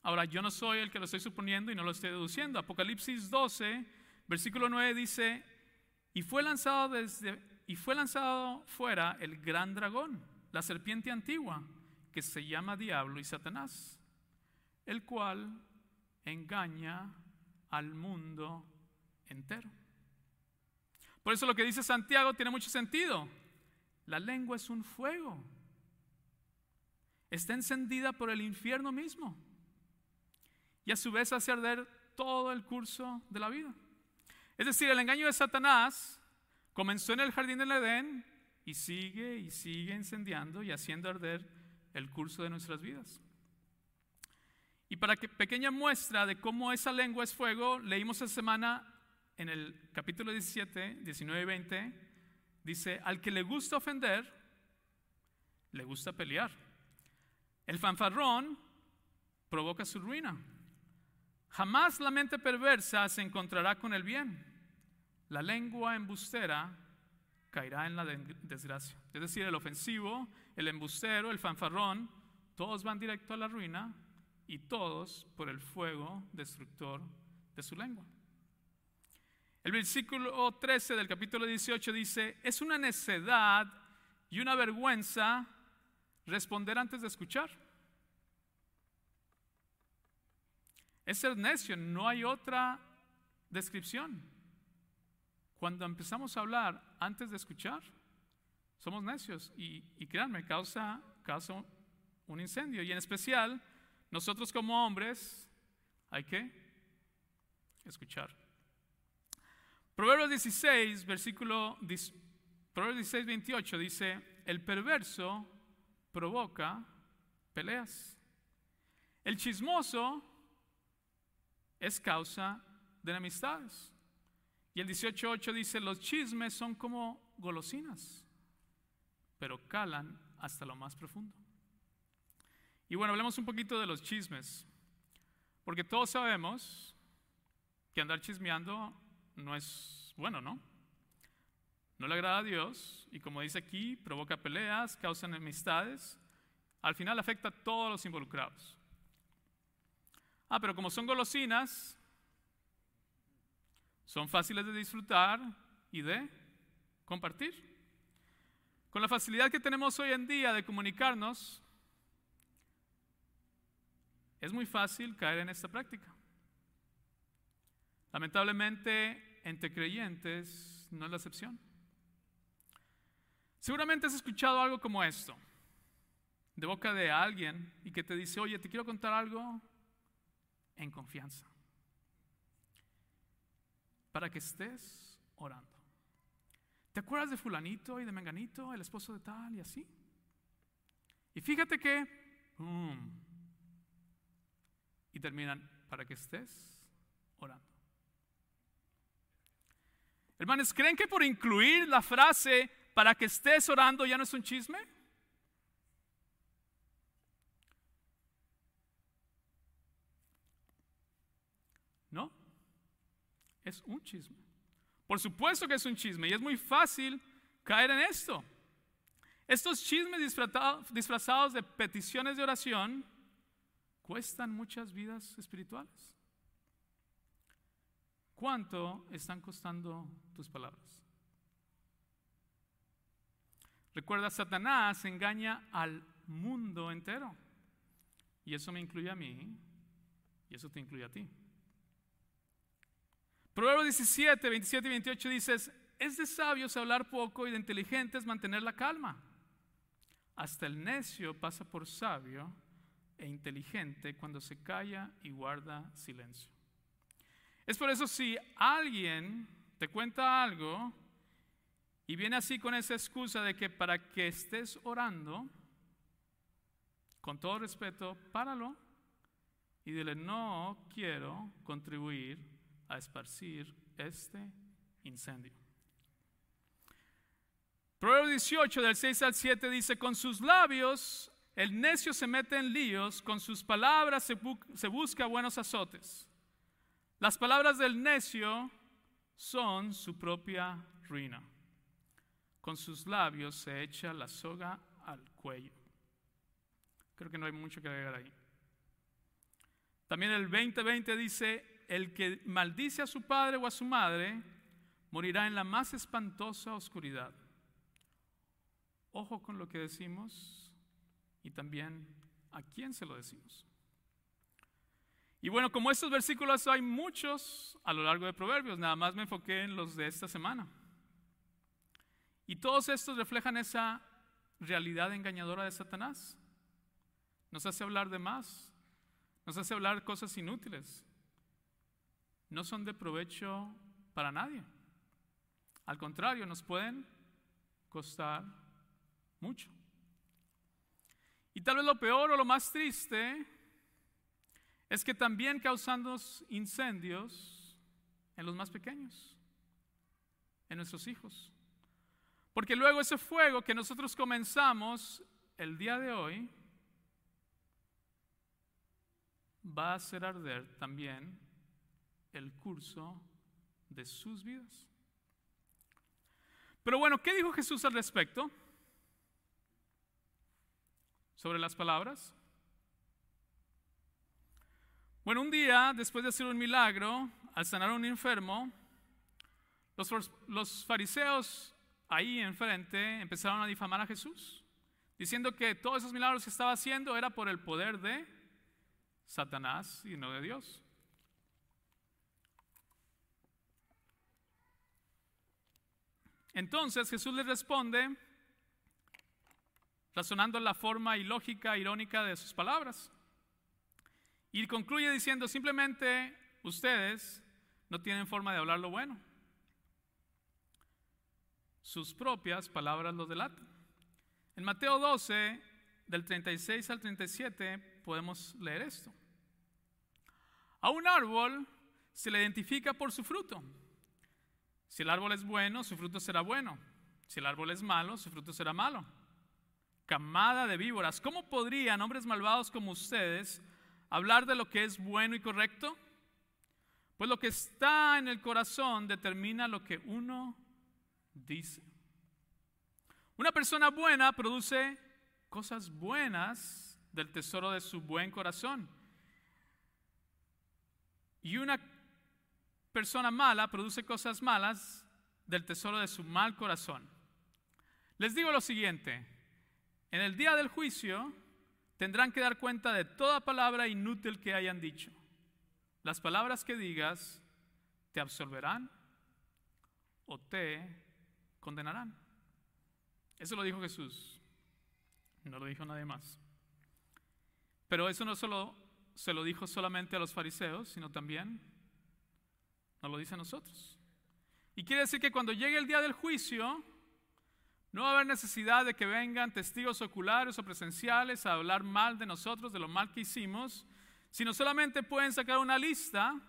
Ahora, 0.00 0.24
yo 0.24 0.40
no 0.40 0.50
soy 0.50 0.78
el 0.78 0.90
que 0.90 0.98
lo 0.98 1.04
estoy 1.04 1.20
suponiendo 1.20 1.70
y 1.70 1.74
no 1.74 1.82
lo 1.82 1.90
estoy 1.90 2.08
deduciendo. 2.08 2.58
Apocalipsis 2.58 3.28
12, 3.28 3.84
versículo 4.26 4.70
9 4.70 4.94
dice, 4.94 5.44
y 6.14 6.22
fue 6.22 6.42
lanzado, 6.42 6.88
desde, 6.88 7.38
y 7.66 7.76
fue 7.76 7.94
lanzado 7.94 8.62
fuera 8.66 9.18
el 9.20 9.36
gran 9.42 9.74
dragón, 9.74 10.24
la 10.52 10.62
serpiente 10.62 11.10
antigua, 11.10 11.62
que 12.12 12.22
se 12.22 12.46
llama 12.46 12.78
Diablo 12.78 13.20
y 13.20 13.24
Satanás, 13.24 14.00
el 14.86 15.04
cual 15.04 15.60
engaña 16.24 17.12
al 17.68 17.94
mundo 17.94 18.64
entero. 19.26 19.68
Por 21.22 21.34
eso 21.34 21.44
lo 21.44 21.54
que 21.54 21.64
dice 21.64 21.82
Santiago 21.82 22.32
tiene 22.32 22.50
mucho 22.50 22.70
sentido. 22.70 23.28
La 24.06 24.18
lengua 24.18 24.56
es 24.56 24.68
un 24.70 24.84
fuego. 24.84 25.44
Está 27.30 27.54
encendida 27.54 28.12
por 28.12 28.30
el 28.30 28.40
infierno 28.40 28.92
mismo 28.92 29.36
y 30.84 30.92
a 30.92 30.96
su 30.96 31.10
vez 31.12 31.32
hace 31.32 31.52
arder 31.52 31.86
todo 32.14 32.52
el 32.52 32.64
curso 32.64 33.22
de 33.30 33.40
la 33.40 33.48
vida. 33.48 33.74
Es 34.58 34.66
decir, 34.66 34.90
el 34.90 34.98
engaño 34.98 35.26
de 35.26 35.32
Satanás 35.32 36.20
comenzó 36.72 37.12
en 37.12 37.20
el 37.20 37.32
jardín 37.32 37.58
del 37.58 37.72
Edén 37.72 38.24
y 38.64 38.74
sigue 38.74 39.38
y 39.38 39.50
sigue 39.50 39.94
incendiando 39.94 40.62
y 40.62 40.70
haciendo 40.70 41.08
arder 41.08 41.48
el 41.94 42.10
curso 42.10 42.42
de 42.42 42.50
nuestras 42.50 42.80
vidas. 42.80 43.22
Y 44.88 44.96
para 44.96 45.16
que 45.16 45.28
pequeña 45.28 45.70
muestra 45.70 46.26
de 46.26 46.38
cómo 46.38 46.72
esa 46.72 46.92
lengua 46.92 47.24
es 47.24 47.34
fuego, 47.34 47.78
leímos 47.78 48.20
esta 48.20 48.34
semana 48.34 48.86
en 49.38 49.48
el 49.48 49.88
capítulo 49.92 50.32
17, 50.32 50.96
19 51.02 51.40
y 51.40 51.44
20, 51.44 52.11
dice, 52.64 53.00
al 53.04 53.20
que 53.20 53.30
le 53.30 53.42
gusta 53.42 53.76
ofender, 53.76 54.30
le 55.72 55.84
gusta 55.84 56.12
pelear. 56.12 56.50
El 57.66 57.78
fanfarrón 57.78 58.58
provoca 59.48 59.84
su 59.84 60.00
ruina. 60.00 60.36
Jamás 61.48 62.00
la 62.00 62.10
mente 62.10 62.38
perversa 62.38 63.08
se 63.08 63.22
encontrará 63.22 63.78
con 63.78 63.92
el 63.92 64.02
bien. 64.02 64.44
La 65.28 65.42
lengua 65.42 65.94
embustera 65.94 66.76
caerá 67.50 67.86
en 67.86 67.96
la 67.96 68.04
desgracia. 68.04 68.96
Es 69.12 69.20
decir, 69.20 69.44
el 69.44 69.54
ofensivo, 69.54 70.28
el 70.56 70.68
embustero, 70.68 71.30
el 71.30 71.38
fanfarrón, 71.38 72.10
todos 72.54 72.82
van 72.82 72.98
directo 72.98 73.34
a 73.34 73.36
la 73.36 73.48
ruina 73.48 73.94
y 74.46 74.58
todos 74.58 75.26
por 75.36 75.48
el 75.48 75.60
fuego 75.60 76.26
destructor 76.32 77.02
de 77.54 77.62
su 77.62 77.76
lengua. 77.76 78.04
El 79.64 79.70
versículo 79.70 80.52
13 80.56 80.96
del 80.96 81.06
capítulo 81.06 81.46
18 81.46 81.92
dice, 81.92 82.36
es 82.42 82.60
una 82.60 82.78
necedad 82.78 83.72
y 84.28 84.40
una 84.40 84.56
vergüenza 84.56 85.46
responder 86.26 86.78
antes 86.78 87.00
de 87.00 87.06
escuchar. 87.06 87.48
Es 91.06 91.18
ser 91.18 91.36
necio, 91.36 91.76
no 91.76 92.08
hay 92.08 92.24
otra 92.24 92.80
descripción. 93.50 94.20
Cuando 95.58 95.84
empezamos 95.84 96.36
a 96.36 96.40
hablar 96.40 96.82
antes 96.98 97.30
de 97.30 97.36
escuchar, 97.36 97.82
somos 98.78 99.04
necios 99.04 99.52
y, 99.56 99.84
y 99.96 100.08
créanme, 100.08 100.44
causa, 100.44 101.00
causa 101.22 101.64
un 102.26 102.40
incendio. 102.40 102.82
Y 102.82 102.90
en 102.90 102.98
especial, 102.98 103.62
nosotros 104.10 104.52
como 104.52 104.84
hombres 104.84 105.48
hay 106.10 106.24
que 106.24 106.50
escuchar. 107.84 108.41
Proverbios 110.02 110.30
16, 110.30 111.06
versículo 111.06 111.78
Proverbios 112.72 113.08
16, 113.08 113.24
28 113.24 113.78
dice, 113.78 114.42
el 114.44 114.60
perverso 114.60 115.48
provoca 116.10 116.84
peleas. 117.54 118.18
El 119.22 119.36
chismoso 119.36 120.20
es 121.78 122.00
causa 122.00 122.60
de 123.00 123.12
enemistades. 123.12 123.94
Y 124.74 124.80
el 124.80 124.88
18.8 124.88 125.52
dice, 125.52 125.78
los 125.78 126.00
chismes 126.00 126.52
son 126.52 126.74
como 126.74 127.34
golosinas, 127.38 128.26
pero 129.38 129.68
calan 129.68 130.18
hasta 130.38 130.66
lo 130.66 130.74
más 130.74 130.96
profundo. 130.96 131.38
Y 132.88 132.96
bueno, 132.96 133.12
hablemos 133.12 133.38
un 133.38 133.44
poquito 133.44 133.78
de 133.78 133.86
los 133.86 134.02
chismes, 134.02 134.66
porque 135.62 135.84
todos 135.84 136.10
sabemos 136.10 136.92
que 137.94 138.00
andar 138.00 138.20
chismeando 138.20 138.98
no 139.36 139.56
es 139.56 140.14
bueno, 140.16 140.40
¿no? 140.40 140.60
No 141.98 142.08
le 142.08 142.14
agrada 142.14 142.38
a 142.38 142.42
Dios 142.42 143.08
y 143.12 143.20
como 143.20 143.40
dice 143.40 143.58
aquí, 143.58 143.96
provoca 143.96 144.36
peleas, 144.36 144.96
causa 144.96 145.26
enemistades, 145.26 146.18
al 146.80 146.94
final 146.94 147.18
afecta 147.18 147.48
a 147.48 147.62
todos 147.62 147.90
los 147.90 148.04
involucrados. 148.04 148.76
Ah, 150.48 150.60
pero 150.60 150.74
como 150.74 150.90
son 150.90 151.06
golosinas, 151.06 151.98
son 154.04 154.28
fáciles 154.28 154.66
de 154.66 154.72
disfrutar 154.72 155.40
y 155.90 156.02
de 156.02 156.28
compartir. 157.04 157.72
Con 158.90 159.00
la 159.00 159.08
facilidad 159.08 159.50
que 159.50 159.60
tenemos 159.60 159.98
hoy 159.98 160.12
en 160.12 160.26
día 160.26 160.52
de 160.52 160.64
comunicarnos, 160.64 161.62
es 164.40 164.52
muy 164.52 164.66
fácil 164.66 165.16
caer 165.16 165.38
en 165.38 165.48
esta 165.48 165.68
práctica. 165.68 166.11
Lamentablemente, 168.12 169.40
entre 169.44 169.72
creyentes 169.72 170.88
no 170.90 171.06
es 171.06 171.10
la 171.10 171.16
excepción. 171.16 171.58
Seguramente 173.58 174.06
has 174.06 174.14
escuchado 174.14 174.60
algo 174.60 174.80
como 174.80 175.02
esto, 175.02 175.36
de 176.56 176.66
boca 176.66 176.92
de 176.92 177.10
alguien, 177.10 177.72
y 177.84 177.92
que 177.92 178.04
te 178.04 178.14
dice, 178.14 178.40
oye, 178.40 178.58
te 178.58 178.68
quiero 178.68 178.84
contar 178.84 179.12
algo 179.12 179.60
en 180.76 180.90
confianza. 180.90 181.46
Para 184.10 184.28
que 184.28 184.38
estés 184.38 185.18
orando. 185.36 185.72
¿Te 186.92 187.00
acuerdas 187.00 187.30
de 187.30 187.38
fulanito 187.38 187.98
y 187.98 188.04
de 188.04 188.12
menganito, 188.12 188.74
el 188.74 188.82
esposo 188.82 189.14
de 189.14 189.20
tal 189.20 189.54
y 189.54 189.60
así? 189.60 189.88
Y 191.34 191.40
fíjate 191.40 191.78
que. 191.78 192.06
Y 195.12 195.20
terminan 195.20 195.70
para 195.88 196.04
que 196.04 196.14
estés 196.14 196.78
orando. 197.38 197.72
Hermanos, 200.42 200.74
¿creen 200.74 200.96
que 200.96 201.06
por 201.06 201.22
incluir 201.22 201.86
la 201.86 202.02
frase 202.02 202.68
para 202.94 203.14
que 203.14 203.26
estés 203.26 203.68
orando 203.68 204.04
ya 204.04 204.18
no 204.18 204.24
es 204.24 204.34
un 204.34 204.42
chisme? 204.42 204.76
¿No? 212.10 212.28
Es 213.62 213.84
un 213.86 214.02
chisme. 214.02 214.36
Por 215.06 215.20
supuesto 215.20 215.68
que 215.68 215.74
es 215.74 215.86
un 215.86 215.94
chisme 215.94 216.26
y 216.26 216.32
es 216.32 216.40
muy 216.40 216.56
fácil 216.56 217.22
caer 217.62 217.92
en 217.92 218.00
esto. 218.00 218.42
Estos 219.46 219.80
chismes 219.80 220.18
disfrazados 220.90 221.52
de 221.52 221.62
peticiones 221.62 222.36
de 222.36 222.42
oración 222.42 223.06
cuestan 224.00 224.50
muchas 224.50 224.92
vidas 224.92 225.38
espirituales. 225.38 226.12
¿Cuánto 228.34 229.06
están 229.12 229.40
costando 229.40 230.10
tus 230.32 230.48
palabras? 230.48 231.02
Recuerda, 233.94 234.30
Satanás 234.30 235.04
engaña 235.04 235.68
al 235.72 236.02
mundo 236.26 236.90
entero. 236.90 237.36
Y 238.44 238.54
eso 238.54 238.72
me 238.72 238.80
incluye 238.80 239.10
a 239.10 239.14
mí 239.14 239.56
y 240.48 240.56
eso 240.56 240.68
te 240.68 240.80
incluye 240.80 241.04
a 241.04 241.08
ti. 241.08 241.28
Proverbios 243.54 243.96
17, 243.96 244.48
27 244.48 244.86
y 244.86 244.90
28 244.90 245.28
dices, 245.28 245.72
es 245.98 246.16
de 246.16 246.26
sabios 246.26 246.76
hablar 246.76 247.08
poco 247.08 247.46
y 247.46 247.50
de 247.50 247.56
inteligentes 247.56 248.26
mantener 248.26 248.62
la 248.62 248.74
calma. 248.74 249.22
Hasta 250.34 250.66
el 250.66 250.82
necio 250.82 251.38
pasa 251.38 251.64
por 251.64 251.86
sabio 251.86 252.52
e 253.18 253.28
inteligente 253.28 254.16
cuando 254.16 254.40
se 254.40 254.62
calla 254.62 255.10
y 255.22 255.30
guarda 255.30 255.88
silencio. 255.94 256.50
Es 257.66 257.78
por 257.78 257.90
eso 257.90 258.08
si 258.08 258.36
alguien 258.56 259.46
te 259.82 259.88
cuenta 259.88 260.44
algo 260.44 260.92
y 262.06 262.14
viene 262.14 262.36
así 262.36 262.56
con 262.56 262.72
esa 262.72 262.94
excusa 262.94 263.42
de 263.42 263.56
que 263.56 263.68
para 263.68 264.12
que 264.12 264.28
estés 264.28 264.78
orando, 264.84 265.44
con 267.20 267.40
todo 267.40 267.58
respeto, 267.58 268.16
páralo 268.30 268.76
y 269.84 269.90
dile, 269.90 270.14
no 270.14 270.86
quiero 270.94 271.50
contribuir 271.64 272.38
a 272.88 272.96
esparcir 272.96 273.74
este 273.96 274.52
incendio. 275.02 275.52
Proverbio 277.98 278.30
18 278.30 278.82
del 278.82 278.94
6 278.94 279.22
al 279.22 279.34
7 279.34 279.68
dice, 279.68 279.98
con 279.98 280.14
sus 280.14 280.40
labios 280.40 281.32
el 281.56 281.80
necio 281.80 282.12
se 282.12 282.28
mete 282.28 282.56
en 282.56 282.72
líos, 282.72 283.20
con 283.20 283.40
sus 283.40 283.64
palabras 283.64 284.22
se, 284.22 284.38
se 284.76 284.86
busca 284.86 285.26
buenos 285.26 285.58
azotes. 285.58 286.28
Las 287.18 287.36
palabras 287.36 287.78
del 287.78 288.00
necio 288.00 288.70
son 289.42 289.92
su 289.92 290.16
propia 290.16 290.78
ruina. 291.08 291.42
Con 292.60 292.76
sus 292.76 293.08
labios 293.08 293.56
se 293.56 293.82
echa 293.82 294.12
la 294.12 294.28
soga 294.28 294.78
al 295.04 295.20
cuello. 295.32 295.72
Creo 297.16 297.28
que 297.28 297.38
no 297.38 297.46
hay 297.46 297.52
mucho 297.52 297.82
que 297.82 297.88
agregar 297.88 298.14
ahí. 298.14 298.32
También 300.06 300.30
el 300.30 300.48
2020 300.48 301.16
dice, 301.16 301.84
el 301.88 302.14
que 302.14 302.40
maldice 302.44 303.02
a 303.02 303.06
su 303.08 303.20
padre 303.22 303.56
o 303.56 303.66
a 303.66 303.72
su 303.72 303.84
madre 303.84 304.40
morirá 305.10 305.48
en 305.48 305.56
la 305.56 305.64
más 305.64 305.92
espantosa 305.92 306.74
oscuridad. 306.74 307.34
Ojo 309.10 309.42
con 309.42 309.58
lo 309.58 309.68
que 309.68 309.78
decimos 309.78 310.70
y 311.42 311.50
también 311.50 312.06
a 312.52 312.62
quién 312.62 312.94
se 312.94 313.06
lo 313.06 313.16
decimos. 313.16 313.66
Y 315.44 315.48
bueno, 315.48 315.72
como 315.72 315.90
estos 315.90 316.08
versículos 316.08 316.68
hay 316.68 316.80
muchos 316.80 317.76
a 317.82 317.92
lo 317.92 318.04
largo 318.04 318.26
de 318.26 318.32
Proverbios, 318.32 318.78
nada 318.78 318.94
más 318.94 319.12
me 319.16 319.22
enfoqué 319.22 319.64
en 319.64 319.74
los 319.74 319.96
de 319.96 320.06
esta 320.06 320.28
semana. 320.28 320.68
Y 322.46 322.56
todos 322.56 322.88
estos 322.88 323.18
reflejan 323.18 323.56
esa 323.56 324.00
realidad 324.60 325.12
engañadora 325.12 325.64
de 325.64 325.72
Satanás. 325.72 326.38
Nos 327.50 327.66
hace 327.66 327.82
hablar 327.82 328.08
de 328.08 328.20
más, 328.20 328.72
nos 329.44 329.56
hace 329.56 329.74
hablar 329.74 330.04
cosas 330.04 330.36
inútiles. 330.38 331.04
No 332.48 332.62
son 332.62 332.84
de 332.84 332.94
provecho 332.94 333.74
para 334.14 334.30
nadie. 334.30 334.62
Al 335.86 335.98
contrario, 335.98 336.46
nos 336.46 336.62
pueden 336.62 337.04
costar 337.88 338.44
mucho. 339.40 339.68
Y 341.52 341.62
tal 341.62 341.78
vez 341.78 341.84
lo 341.84 341.98
peor 341.98 342.30
o 342.30 342.36
lo 342.36 342.44
más 342.44 342.70
triste 342.70 343.44
es 344.92 345.04
que 345.04 345.14
también 345.14 345.58
causando 345.58 346.18
incendios 346.50 347.74
en 348.36 348.44
los 348.44 348.54
más 348.54 348.68
pequeños, 348.68 349.34
en 350.68 350.76
nuestros 350.76 351.06
hijos. 351.06 351.50
Porque 352.52 352.76
luego 352.76 353.00
ese 353.00 353.16
fuego 353.16 353.62
que 353.62 353.74
nosotros 353.74 354.14
comenzamos 354.14 355.22
el 355.56 355.78
día 355.78 355.98
de 355.98 356.12
hoy 356.12 356.50
va 359.66 359.92
a 359.92 359.94
hacer 359.94 360.26
arder 360.26 360.68
también 360.76 361.38
el 362.34 362.52
curso 362.52 363.18
de 363.88 364.04
sus 364.04 364.44
vidas. 364.44 364.86
Pero 366.82 366.98
bueno, 366.98 367.16
¿qué 367.16 367.32
dijo 367.34 367.50
Jesús 367.54 367.82
al 367.86 367.94
respecto? 367.94 368.50
Sobre 371.34 371.58
las 371.58 371.74
palabras. 371.74 372.34
Bueno, 375.24 375.40
un 375.40 375.52
día, 375.52 375.92
después 375.94 376.24
de 376.24 376.30
hacer 376.30 376.46
un 376.46 376.58
milagro, 376.58 377.30
al 377.54 377.64
sanar 377.64 377.90
a 377.90 377.94
un 377.94 378.04
enfermo, 378.04 378.72
los, 380.48 380.84
fariseos 380.84 381.76
ahí 382.08 382.40
enfrente 382.40 383.20
empezaron 383.20 383.62
a 383.62 383.66
difamar 383.68 384.00
a 384.00 384.06
Jesús, 384.06 384.64
diciendo 385.16 385.54
que 385.54 385.76
todos 385.76 385.98
esos 385.98 386.12
milagros 386.12 386.42
que 386.42 386.50
estaba 386.50 386.72
haciendo 386.72 387.16
era 387.16 387.30
por 387.30 387.48
el 387.48 387.60
poder 387.60 388.00
de 388.00 388.26
Satanás 389.28 390.04
y 390.04 390.16
no 390.16 390.32
de 390.32 390.40
Dios. 390.40 390.82
Entonces 396.52 397.08
Jesús 397.08 397.32
les 397.32 397.46
responde, 397.46 398.16
razonando 400.16 400.58
la 400.58 400.74
forma 400.74 401.16
ilógica, 401.16 401.78
irónica 401.78 402.24
de 402.24 402.36
sus 402.36 402.52
palabras. 402.52 403.12
Y 404.52 404.66
concluye 404.66 405.10
diciendo, 405.10 405.48
simplemente 405.48 406.36
ustedes 406.62 407.42
no 407.88 408.02
tienen 408.02 408.26
forma 408.26 408.52
de 408.52 408.58
hablar 408.58 408.78
lo 408.78 408.90
bueno. 408.90 409.18
Sus 411.80 412.12
propias 412.14 412.68
palabras 412.68 413.14
los 413.14 413.28
delatan. 413.28 413.66
En 414.54 414.64
Mateo 414.64 414.98
12, 414.98 415.60
del 416.06 416.24
36 416.24 416.90
al 416.90 417.00
37, 417.00 417.78
podemos 418.04 418.54
leer 418.56 418.82
esto. 418.82 419.12
A 420.82 420.90
un 420.90 421.08
árbol 421.08 421.66
se 422.12 422.30
le 422.30 422.40
identifica 422.40 422.92
por 422.92 423.10
su 423.10 423.24
fruto. 423.24 423.62
Si 424.88 425.02
el 425.02 425.08
árbol 425.08 425.32
es 425.32 425.42
bueno, 425.42 425.82
su 425.82 425.96
fruto 425.96 426.20
será 426.20 426.42
bueno. 426.42 426.78
Si 427.26 427.40
el 427.40 427.46
árbol 427.46 427.70
es 427.70 427.82
malo, 427.82 428.18
su 428.18 428.30
fruto 428.30 428.52
será 428.52 428.74
malo. 428.74 429.06
Camada 430.04 430.66
de 430.66 430.76
víboras, 430.76 431.22
¿cómo 431.22 431.48
podrían 431.48 432.02
hombres 432.02 432.26
malvados 432.26 432.70
como 432.70 432.90
ustedes 432.90 433.62
hablar 434.12 434.44
de 434.44 434.54
lo 434.54 434.68
que 434.68 434.84
es 434.84 435.02
bueno 435.02 435.34
y 435.34 435.40
correcto? 435.40 435.96
Pues 437.16 437.30
lo 437.30 437.38
que 437.38 437.46
está 437.46 438.18
en 438.18 438.28
el 438.28 438.42
corazón 438.42 439.08
determina 439.08 439.66
lo 439.66 439.82
que 439.82 439.98
uno 440.04 440.56
dice. 441.32 441.82
Una 443.38 443.52
persona 443.52 443.88
buena 443.88 444.32
produce 444.32 444.98
cosas 445.48 445.90
buenas 445.90 447.00
del 447.10 447.32
tesoro 447.32 447.70
de 447.70 447.80
su 447.80 448.02
buen 448.02 448.30
corazón. 448.30 448.88
Y 451.40 451.56
una 451.56 451.80
persona 452.92 453.30
mala 453.30 453.68
produce 453.68 454.04
cosas 454.04 454.42
malas 454.42 455.06
del 455.46 455.64
tesoro 455.64 455.98
de 455.98 456.06
su 456.06 456.22
mal 456.22 456.54
corazón. 456.54 457.08
Les 458.18 458.34
digo 458.34 458.52
lo 458.52 458.60
siguiente, 458.60 459.26
en 460.10 460.20
el 460.20 460.36
día 460.36 460.54
del 460.54 460.68
juicio 460.68 461.32
tendrán 462.02 462.32
que 462.32 462.40
dar 462.40 462.58
cuenta 462.58 462.92
de 462.92 463.04
toda 463.04 463.44
palabra 463.44 463.86
inútil 463.86 464.40
que 464.40 464.52
hayan 464.52 464.80
dicho. 464.80 465.12
Las 466.02 466.20
palabras 466.20 466.64
que 466.64 466.76
digas 466.76 467.40
te 468.10 468.18
absolverán 468.18 468.90
o 470.26 470.36
te 470.36 471.00
condenarán. 471.60 472.18
Eso 473.38 473.54
lo 473.54 473.62
dijo 473.62 473.80
Jesús, 473.80 474.40
no 475.44 475.60
lo 475.60 475.66
dijo 475.66 475.84
nadie 475.84 476.04
más. 476.04 476.40
Pero 477.86 478.08
eso 478.08 478.24
no 478.24 478.34
solo 478.34 478.76
se 479.14 479.32
lo 479.32 479.44
dijo 479.44 479.68
solamente 479.68 480.16
a 480.16 480.18
los 480.18 480.32
fariseos, 480.32 480.88
sino 480.88 481.08
también 481.08 481.60
nos 483.00 483.12
lo 483.12 483.16
dice 483.16 483.34
a 483.34 483.36
nosotros. 483.36 483.96
Y 484.74 484.82
quiere 484.82 485.02
decir 485.02 485.20
que 485.20 485.30
cuando 485.30 485.52
llegue 485.52 485.78
el 485.78 485.86
día 485.86 486.00
del 486.00 486.14
juicio, 486.14 486.84
No 487.92 488.02
va 488.02 488.10
a 488.10 488.14
haber 488.14 488.26
necesidad 488.26 488.86
de 488.86 488.94
que 488.94 489.04
vengan 489.04 489.52
testigos 489.52 490.00
oculares 490.00 490.58
o 490.58 490.62
presenciales 490.62 491.44
a 491.44 491.52
hablar 491.52 491.82
mal 491.82 492.18
de 492.18 492.26
nosotros, 492.26 492.72
de 492.72 492.78
lo 492.78 492.88
mal 492.88 493.12
que 493.12 493.20
hicimos, 493.20 493.86
sino 494.30 494.54
solamente 494.54 495.02
pueden 495.02 495.32
sacar 495.32 495.58
una 495.58 495.78
lista 495.78 496.40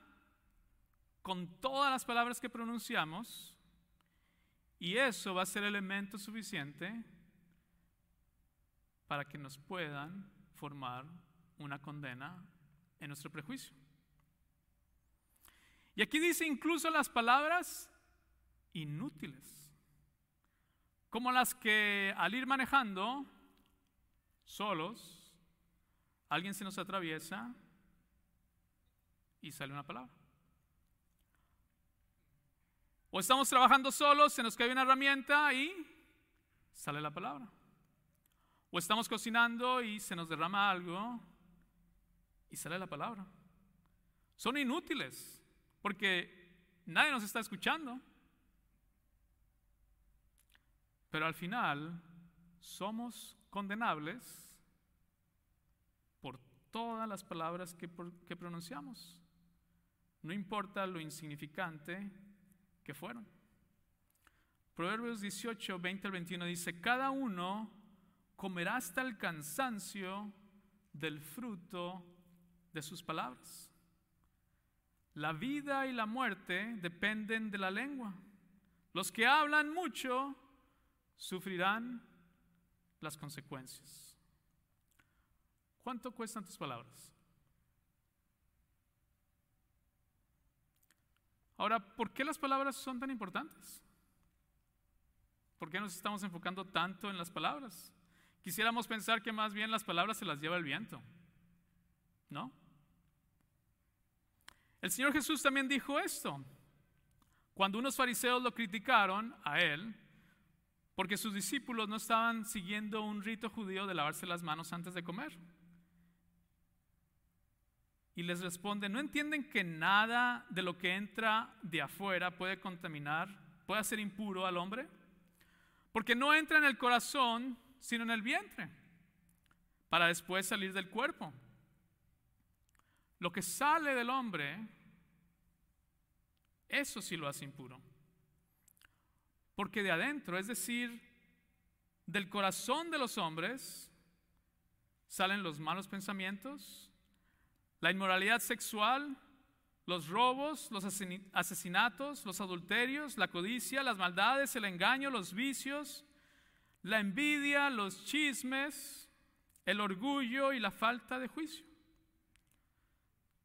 con 1.21 1.59
todas 1.59 1.91
las 1.91 2.05
palabras 2.05 2.39
que 2.39 2.49
pronunciamos 2.49 3.53
y 4.79 4.97
eso 4.97 5.33
va 5.33 5.43
a 5.43 5.45
ser 5.45 5.63
elemento 5.63 6.17
suficiente 6.17 7.03
para 9.07 9.25
que 9.25 9.37
nos 9.37 9.57
puedan 9.57 10.29
formar 10.55 11.05
una 11.57 11.81
condena 11.81 12.45
en 12.99 13.07
nuestro 13.07 13.31
prejuicio. 13.31 13.75
Y 15.95 16.01
aquí 16.01 16.19
dice 16.19 16.45
incluso 16.45 16.89
las 16.89 17.07
palabras 17.07 17.89
inútiles, 18.73 19.62
como 21.13 21.31
las 21.31 21.53
que 21.53 22.11
al 22.17 22.33
ir 22.33 22.47
manejando 22.47 23.23
solos, 24.45 25.31
alguien 26.27 26.55
se 26.55 26.63
nos 26.63 26.79
atraviesa 26.79 27.53
y 29.39 29.51
sale 29.51 29.73
una 29.73 29.85
palabra. 29.85 30.11
O 33.11 33.19
estamos 33.19 33.47
trabajando 33.47 33.91
solos, 33.91 34.33
se 34.33 34.41
nos 34.41 34.55
cae 34.55 34.71
una 34.71 34.81
herramienta 34.81 35.53
y 35.53 35.71
sale 36.73 36.99
la 36.99 37.11
palabra. 37.11 37.47
O 38.71 38.79
estamos 38.79 39.07
cocinando 39.07 39.83
y 39.83 39.99
se 39.99 40.15
nos 40.15 40.27
derrama 40.27 40.71
algo 40.71 41.21
y 42.49 42.57
sale 42.57 42.79
la 42.79 42.87
palabra. 42.87 43.23
Son 44.35 44.57
inútiles 44.57 45.45
porque 45.79 46.81
nadie 46.87 47.11
nos 47.11 47.23
está 47.23 47.39
escuchando. 47.39 48.01
Pero 51.13 51.27
al 51.27 51.35
final 51.35 52.01
somos 52.59 53.37
condenables 53.51 54.57
por 56.19 56.39
todas 56.71 57.07
las 57.07 57.23
palabras 57.23 57.75
que, 57.75 57.87
pronunciamos. 58.35 59.21
No 60.23 60.33
importa 60.33 60.87
lo 60.87 60.99
insignificante 60.99 62.11
que 62.83 62.95
fueron. 62.95 63.27
Proverbios 64.73 65.21
18, 65.21 65.77
20 65.77 66.07
al 66.07 66.13
21 66.13 66.45
dice, 66.45 66.81
cada 66.81 67.11
uno 67.11 67.69
comerá 68.35 68.77
hasta 68.77 69.03
el 69.03 69.15
cansancio 69.19 70.33
del 70.93 71.21
fruto 71.21 72.03
de 72.73 72.81
sus 72.81 73.03
palabras. 73.03 73.71
La 75.13 75.31
vida 75.31 75.85
y 75.85 75.93
la 75.93 76.07
muerte 76.07 76.73
dependen 76.81 77.51
de 77.51 77.59
la 77.59 77.69
lengua. 77.69 78.15
Los 78.93 79.11
que 79.11 79.27
hablan 79.27 79.71
mucho 79.71 80.39
sufrirán 81.15 82.01
las 82.99 83.17
consecuencias. 83.17 84.15
¿Cuánto 85.83 86.11
cuestan 86.11 86.45
tus 86.45 86.57
palabras? 86.57 87.13
Ahora, 91.57 91.79
¿por 91.79 92.11
qué 92.11 92.23
las 92.23 92.37
palabras 92.37 92.75
son 92.75 92.99
tan 92.99 93.11
importantes? 93.11 93.83
¿Por 95.57 95.69
qué 95.69 95.79
nos 95.79 95.95
estamos 95.95 96.23
enfocando 96.23 96.65
tanto 96.65 97.09
en 97.09 97.17
las 97.17 97.29
palabras? 97.29 97.93
Quisiéramos 98.41 98.87
pensar 98.87 99.21
que 99.21 99.31
más 99.31 99.53
bien 99.53 99.71
las 99.71 99.83
palabras 99.83 100.17
se 100.17 100.25
las 100.25 100.39
lleva 100.39 100.57
el 100.57 100.63
viento. 100.63 101.01
¿No? 102.29 102.51
El 104.81 104.91
Señor 104.91 105.13
Jesús 105.13 105.41
también 105.41 105.69
dijo 105.69 105.97
esto. 105.99 106.43
Cuando 107.53 107.77
unos 107.77 107.95
fariseos 107.95 108.43
lo 108.43 108.53
criticaron 108.53 109.33
a 109.45 109.59
él, 109.61 109.95
porque 110.95 111.17
sus 111.17 111.33
discípulos 111.33 111.89
no 111.89 111.95
estaban 111.95 112.45
siguiendo 112.45 113.01
un 113.01 113.23
rito 113.23 113.49
judío 113.49 113.87
de 113.87 113.95
lavarse 113.95 114.27
las 114.27 114.43
manos 114.43 114.73
antes 114.73 114.93
de 114.93 115.03
comer. 115.03 115.37
Y 118.15 118.21
les 118.21 118.41
responde, 118.41 118.89
¿no 118.89 118.99
entienden 118.99 119.49
que 119.49 119.63
nada 119.63 120.45
de 120.49 120.61
lo 120.61 120.77
que 120.77 120.95
entra 120.95 121.55
de 121.63 121.81
afuera 121.81 122.37
puede 122.37 122.59
contaminar, 122.59 123.27
puede 123.65 123.81
hacer 123.81 123.99
impuro 123.99 124.45
al 124.45 124.57
hombre? 124.57 124.87
Porque 125.91 126.13
no 126.13 126.33
entra 126.33 126.59
en 126.59 126.65
el 126.65 126.77
corazón, 126.77 127.57
sino 127.79 128.03
en 128.03 128.11
el 128.11 128.21
vientre, 128.21 128.69
para 129.89 130.07
después 130.07 130.45
salir 130.45 130.73
del 130.73 130.89
cuerpo. 130.89 131.33
Lo 133.17 133.31
que 133.31 133.41
sale 133.41 133.95
del 133.95 134.11
hombre, 134.11 134.59
eso 136.67 137.01
sí 137.01 137.17
lo 137.17 137.27
hace 137.27 137.45
impuro. 137.45 137.81
Porque 139.55 139.83
de 139.83 139.91
adentro, 139.91 140.37
es 140.37 140.47
decir, 140.47 141.01
del 142.05 142.29
corazón 142.29 142.91
de 142.91 142.97
los 142.97 143.17
hombres, 143.17 143.91
salen 145.07 145.43
los 145.43 145.59
malos 145.59 145.87
pensamientos, 145.87 146.91
la 147.79 147.91
inmoralidad 147.91 148.39
sexual, 148.39 149.17
los 149.85 150.07
robos, 150.07 150.71
los 150.71 150.85
asesinatos, 150.85 152.25
los 152.25 152.39
adulterios, 152.41 153.17
la 153.17 153.27
codicia, 153.27 153.83
las 153.83 153.97
maldades, 153.97 154.55
el 154.55 154.65
engaño, 154.65 155.09
los 155.09 155.33
vicios, 155.33 156.05
la 156.81 156.99
envidia, 156.99 157.69
los 157.69 158.05
chismes, 158.05 159.09
el 159.65 159.81
orgullo 159.81 160.53
y 160.53 160.59
la 160.59 160.71
falta 160.71 161.19
de 161.19 161.27
juicio. 161.27 161.65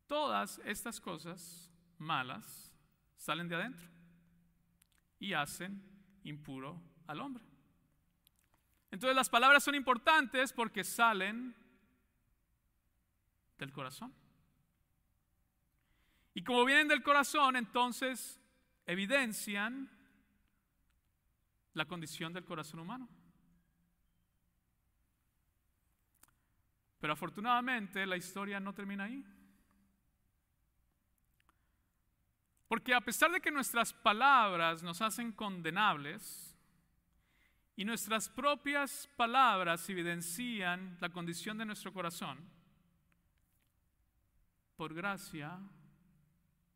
Todas 0.07 0.61
estas 0.65 1.01
cosas 1.01 1.71
malas 1.99 2.73
salen 3.17 3.49
de 3.49 3.57
adentro 3.57 3.89
y 5.19 5.33
hacen 5.33 5.97
impuro 6.25 6.81
al 7.07 7.21
hombre. 7.21 7.45
Entonces 8.91 9.14
las 9.14 9.29
palabras 9.29 9.62
son 9.62 9.75
importantes 9.75 10.53
porque 10.53 10.85
salen 10.85 11.55
del 13.59 13.73
corazón. 13.73 14.14
Y 16.35 16.43
como 16.43 16.64
vienen 16.64 16.89
del 16.89 17.03
corazón, 17.03 17.57
entonces 17.57 18.41
evidencian 18.87 19.91
la 21.75 21.85
condición 21.85 22.33
del 22.33 22.45
corazón 22.45 22.81
humano. 22.81 23.09
Pero 27.01 27.12
afortunadamente 27.12 28.07
la 28.07 28.16
historia 28.16 28.59
no 28.61 28.73
termina 28.75 29.05
ahí. 29.05 29.25
Porque 32.69 32.95
a 32.95 33.01
pesar 33.01 33.33
de 33.33 33.41
que 33.41 33.51
nuestras 33.51 33.93
palabras 33.93 34.83
nos 34.83 35.01
hacen 35.01 35.33
condenables 35.33 36.55
y 37.75 37.85
nuestras 37.85 38.29
propias 38.29 39.09
palabras 39.16 39.89
evidencian 39.89 40.99
la 41.01 41.09
condición 41.09 41.57
de 41.57 41.64
nuestro 41.64 41.93
corazón, 41.93 42.39
por 44.77 44.93
gracia 44.93 45.59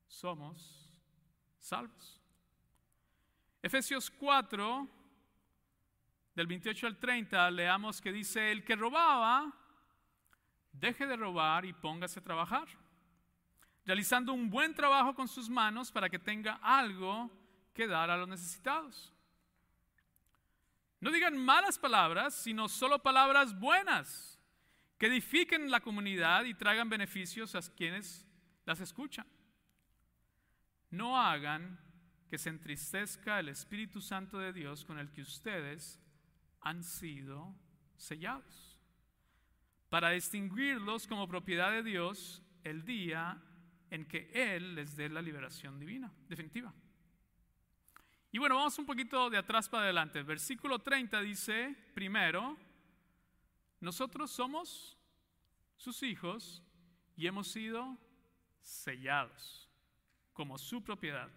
somos 0.06 0.90
salvos. 1.58 2.20
Efesios 3.62 4.10
4, 4.10 4.88
del 6.34 6.46
28 6.46 6.86
al 6.86 6.96
30, 6.98 7.50
leamos 7.50 8.00
que 8.00 8.12
dice, 8.12 8.50
el 8.50 8.64
que 8.64 8.74
robaba, 8.74 9.52
deje 10.72 11.06
de 11.06 11.16
robar 11.16 11.64
y 11.64 11.72
póngase 11.72 12.20
a 12.20 12.24
trabajar, 12.24 12.66
realizando 13.84 14.32
un 14.32 14.50
buen 14.50 14.74
trabajo 14.74 15.14
con 15.14 15.28
sus 15.28 15.48
manos 15.48 15.90
para 15.90 16.08
que 16.08 16.18
tenga 16.18 16.60
algo 16.62 17.30
que 17.74 17.86
dar 17.86 18.10
a 18.10 18.16
los 18.16 18.28
necesitados. 18.28 19.12
No 21.00 21.10
digan 21.10 21.36
malas 21.36 21.78
palabras, 21.78 22.34
sino 22.34 22.68
solo 22.68 23.02
palabras 23.02 23.58
buenas, 23.58 24.38
que 24.98 25.06
edifiquen 25.06 25.70
la 25.70 25.80
comunidad 25.80 26.44
y 26.44 26.54
traigan 26.54 26.88
beneficios 26.88 27.54
a 27.54 27.60
quienes 27.74 28.24
las 28.64 28.80
escuchan 28.80 29.26
no 30.92 31.18
hagan 31.18 31.78
que 32.28 32.38
se 32.38 32.50
entristezca 32.50 33.40
el 33.40 33.48
Espíritu 33.48 34.00
Santo 34.00 34.38
de 34.38 34.52
Dios 34.52 34.84
con 34.84 34.98
el 34.98 35.10
que 35.10 35.22
ustedes 35.22 35.98
han 36.60 36.84
sido 36.84 37.54
sellados, 37.96 38.78
para 39.88 40.10
distinguirlos 40.10 41.06
como 41.06 41.26
propiedad 41.26 41.72
de 41.72 41.82
Dios 41.82 42.42
el 42.62 42.84
día 42.84 43.42
en 43.92 44.06
que 44.06 44.30
Él 44.32 44.74
les 44.74 44.96
dé 44.96 45.10
la 45.10 45.20
liberación 45.20 45.78
divina, 45.78 46.10
definitiva. 46.26 46.72
Y 48.30 48.38
bueno, 48.38 48.56
vamos 48.56 48.78
un 48.78 48.86
poquito 48.86 49.28
de 49.28 49.36
atrás 49.36 49.68
para 49.68 49.82
adelante. 49.82 50.18
El 50.18 50.24
versículo 50.24 50.78
30 50.78 51.20
dice, 51.20 51.76
primero, 51.92 52.56
nosotros 53.80 54.30
somos 54.30 54.96
sus 55.76 56.02
hijos 56.02 56.62
y 57.16 57.26
hemos 57.26 57.48
sido 57.48 57.98
sellados 58.62 59.68
como 60.32 60.56
su 60.56 60.82
propiedad. 60.82 61.30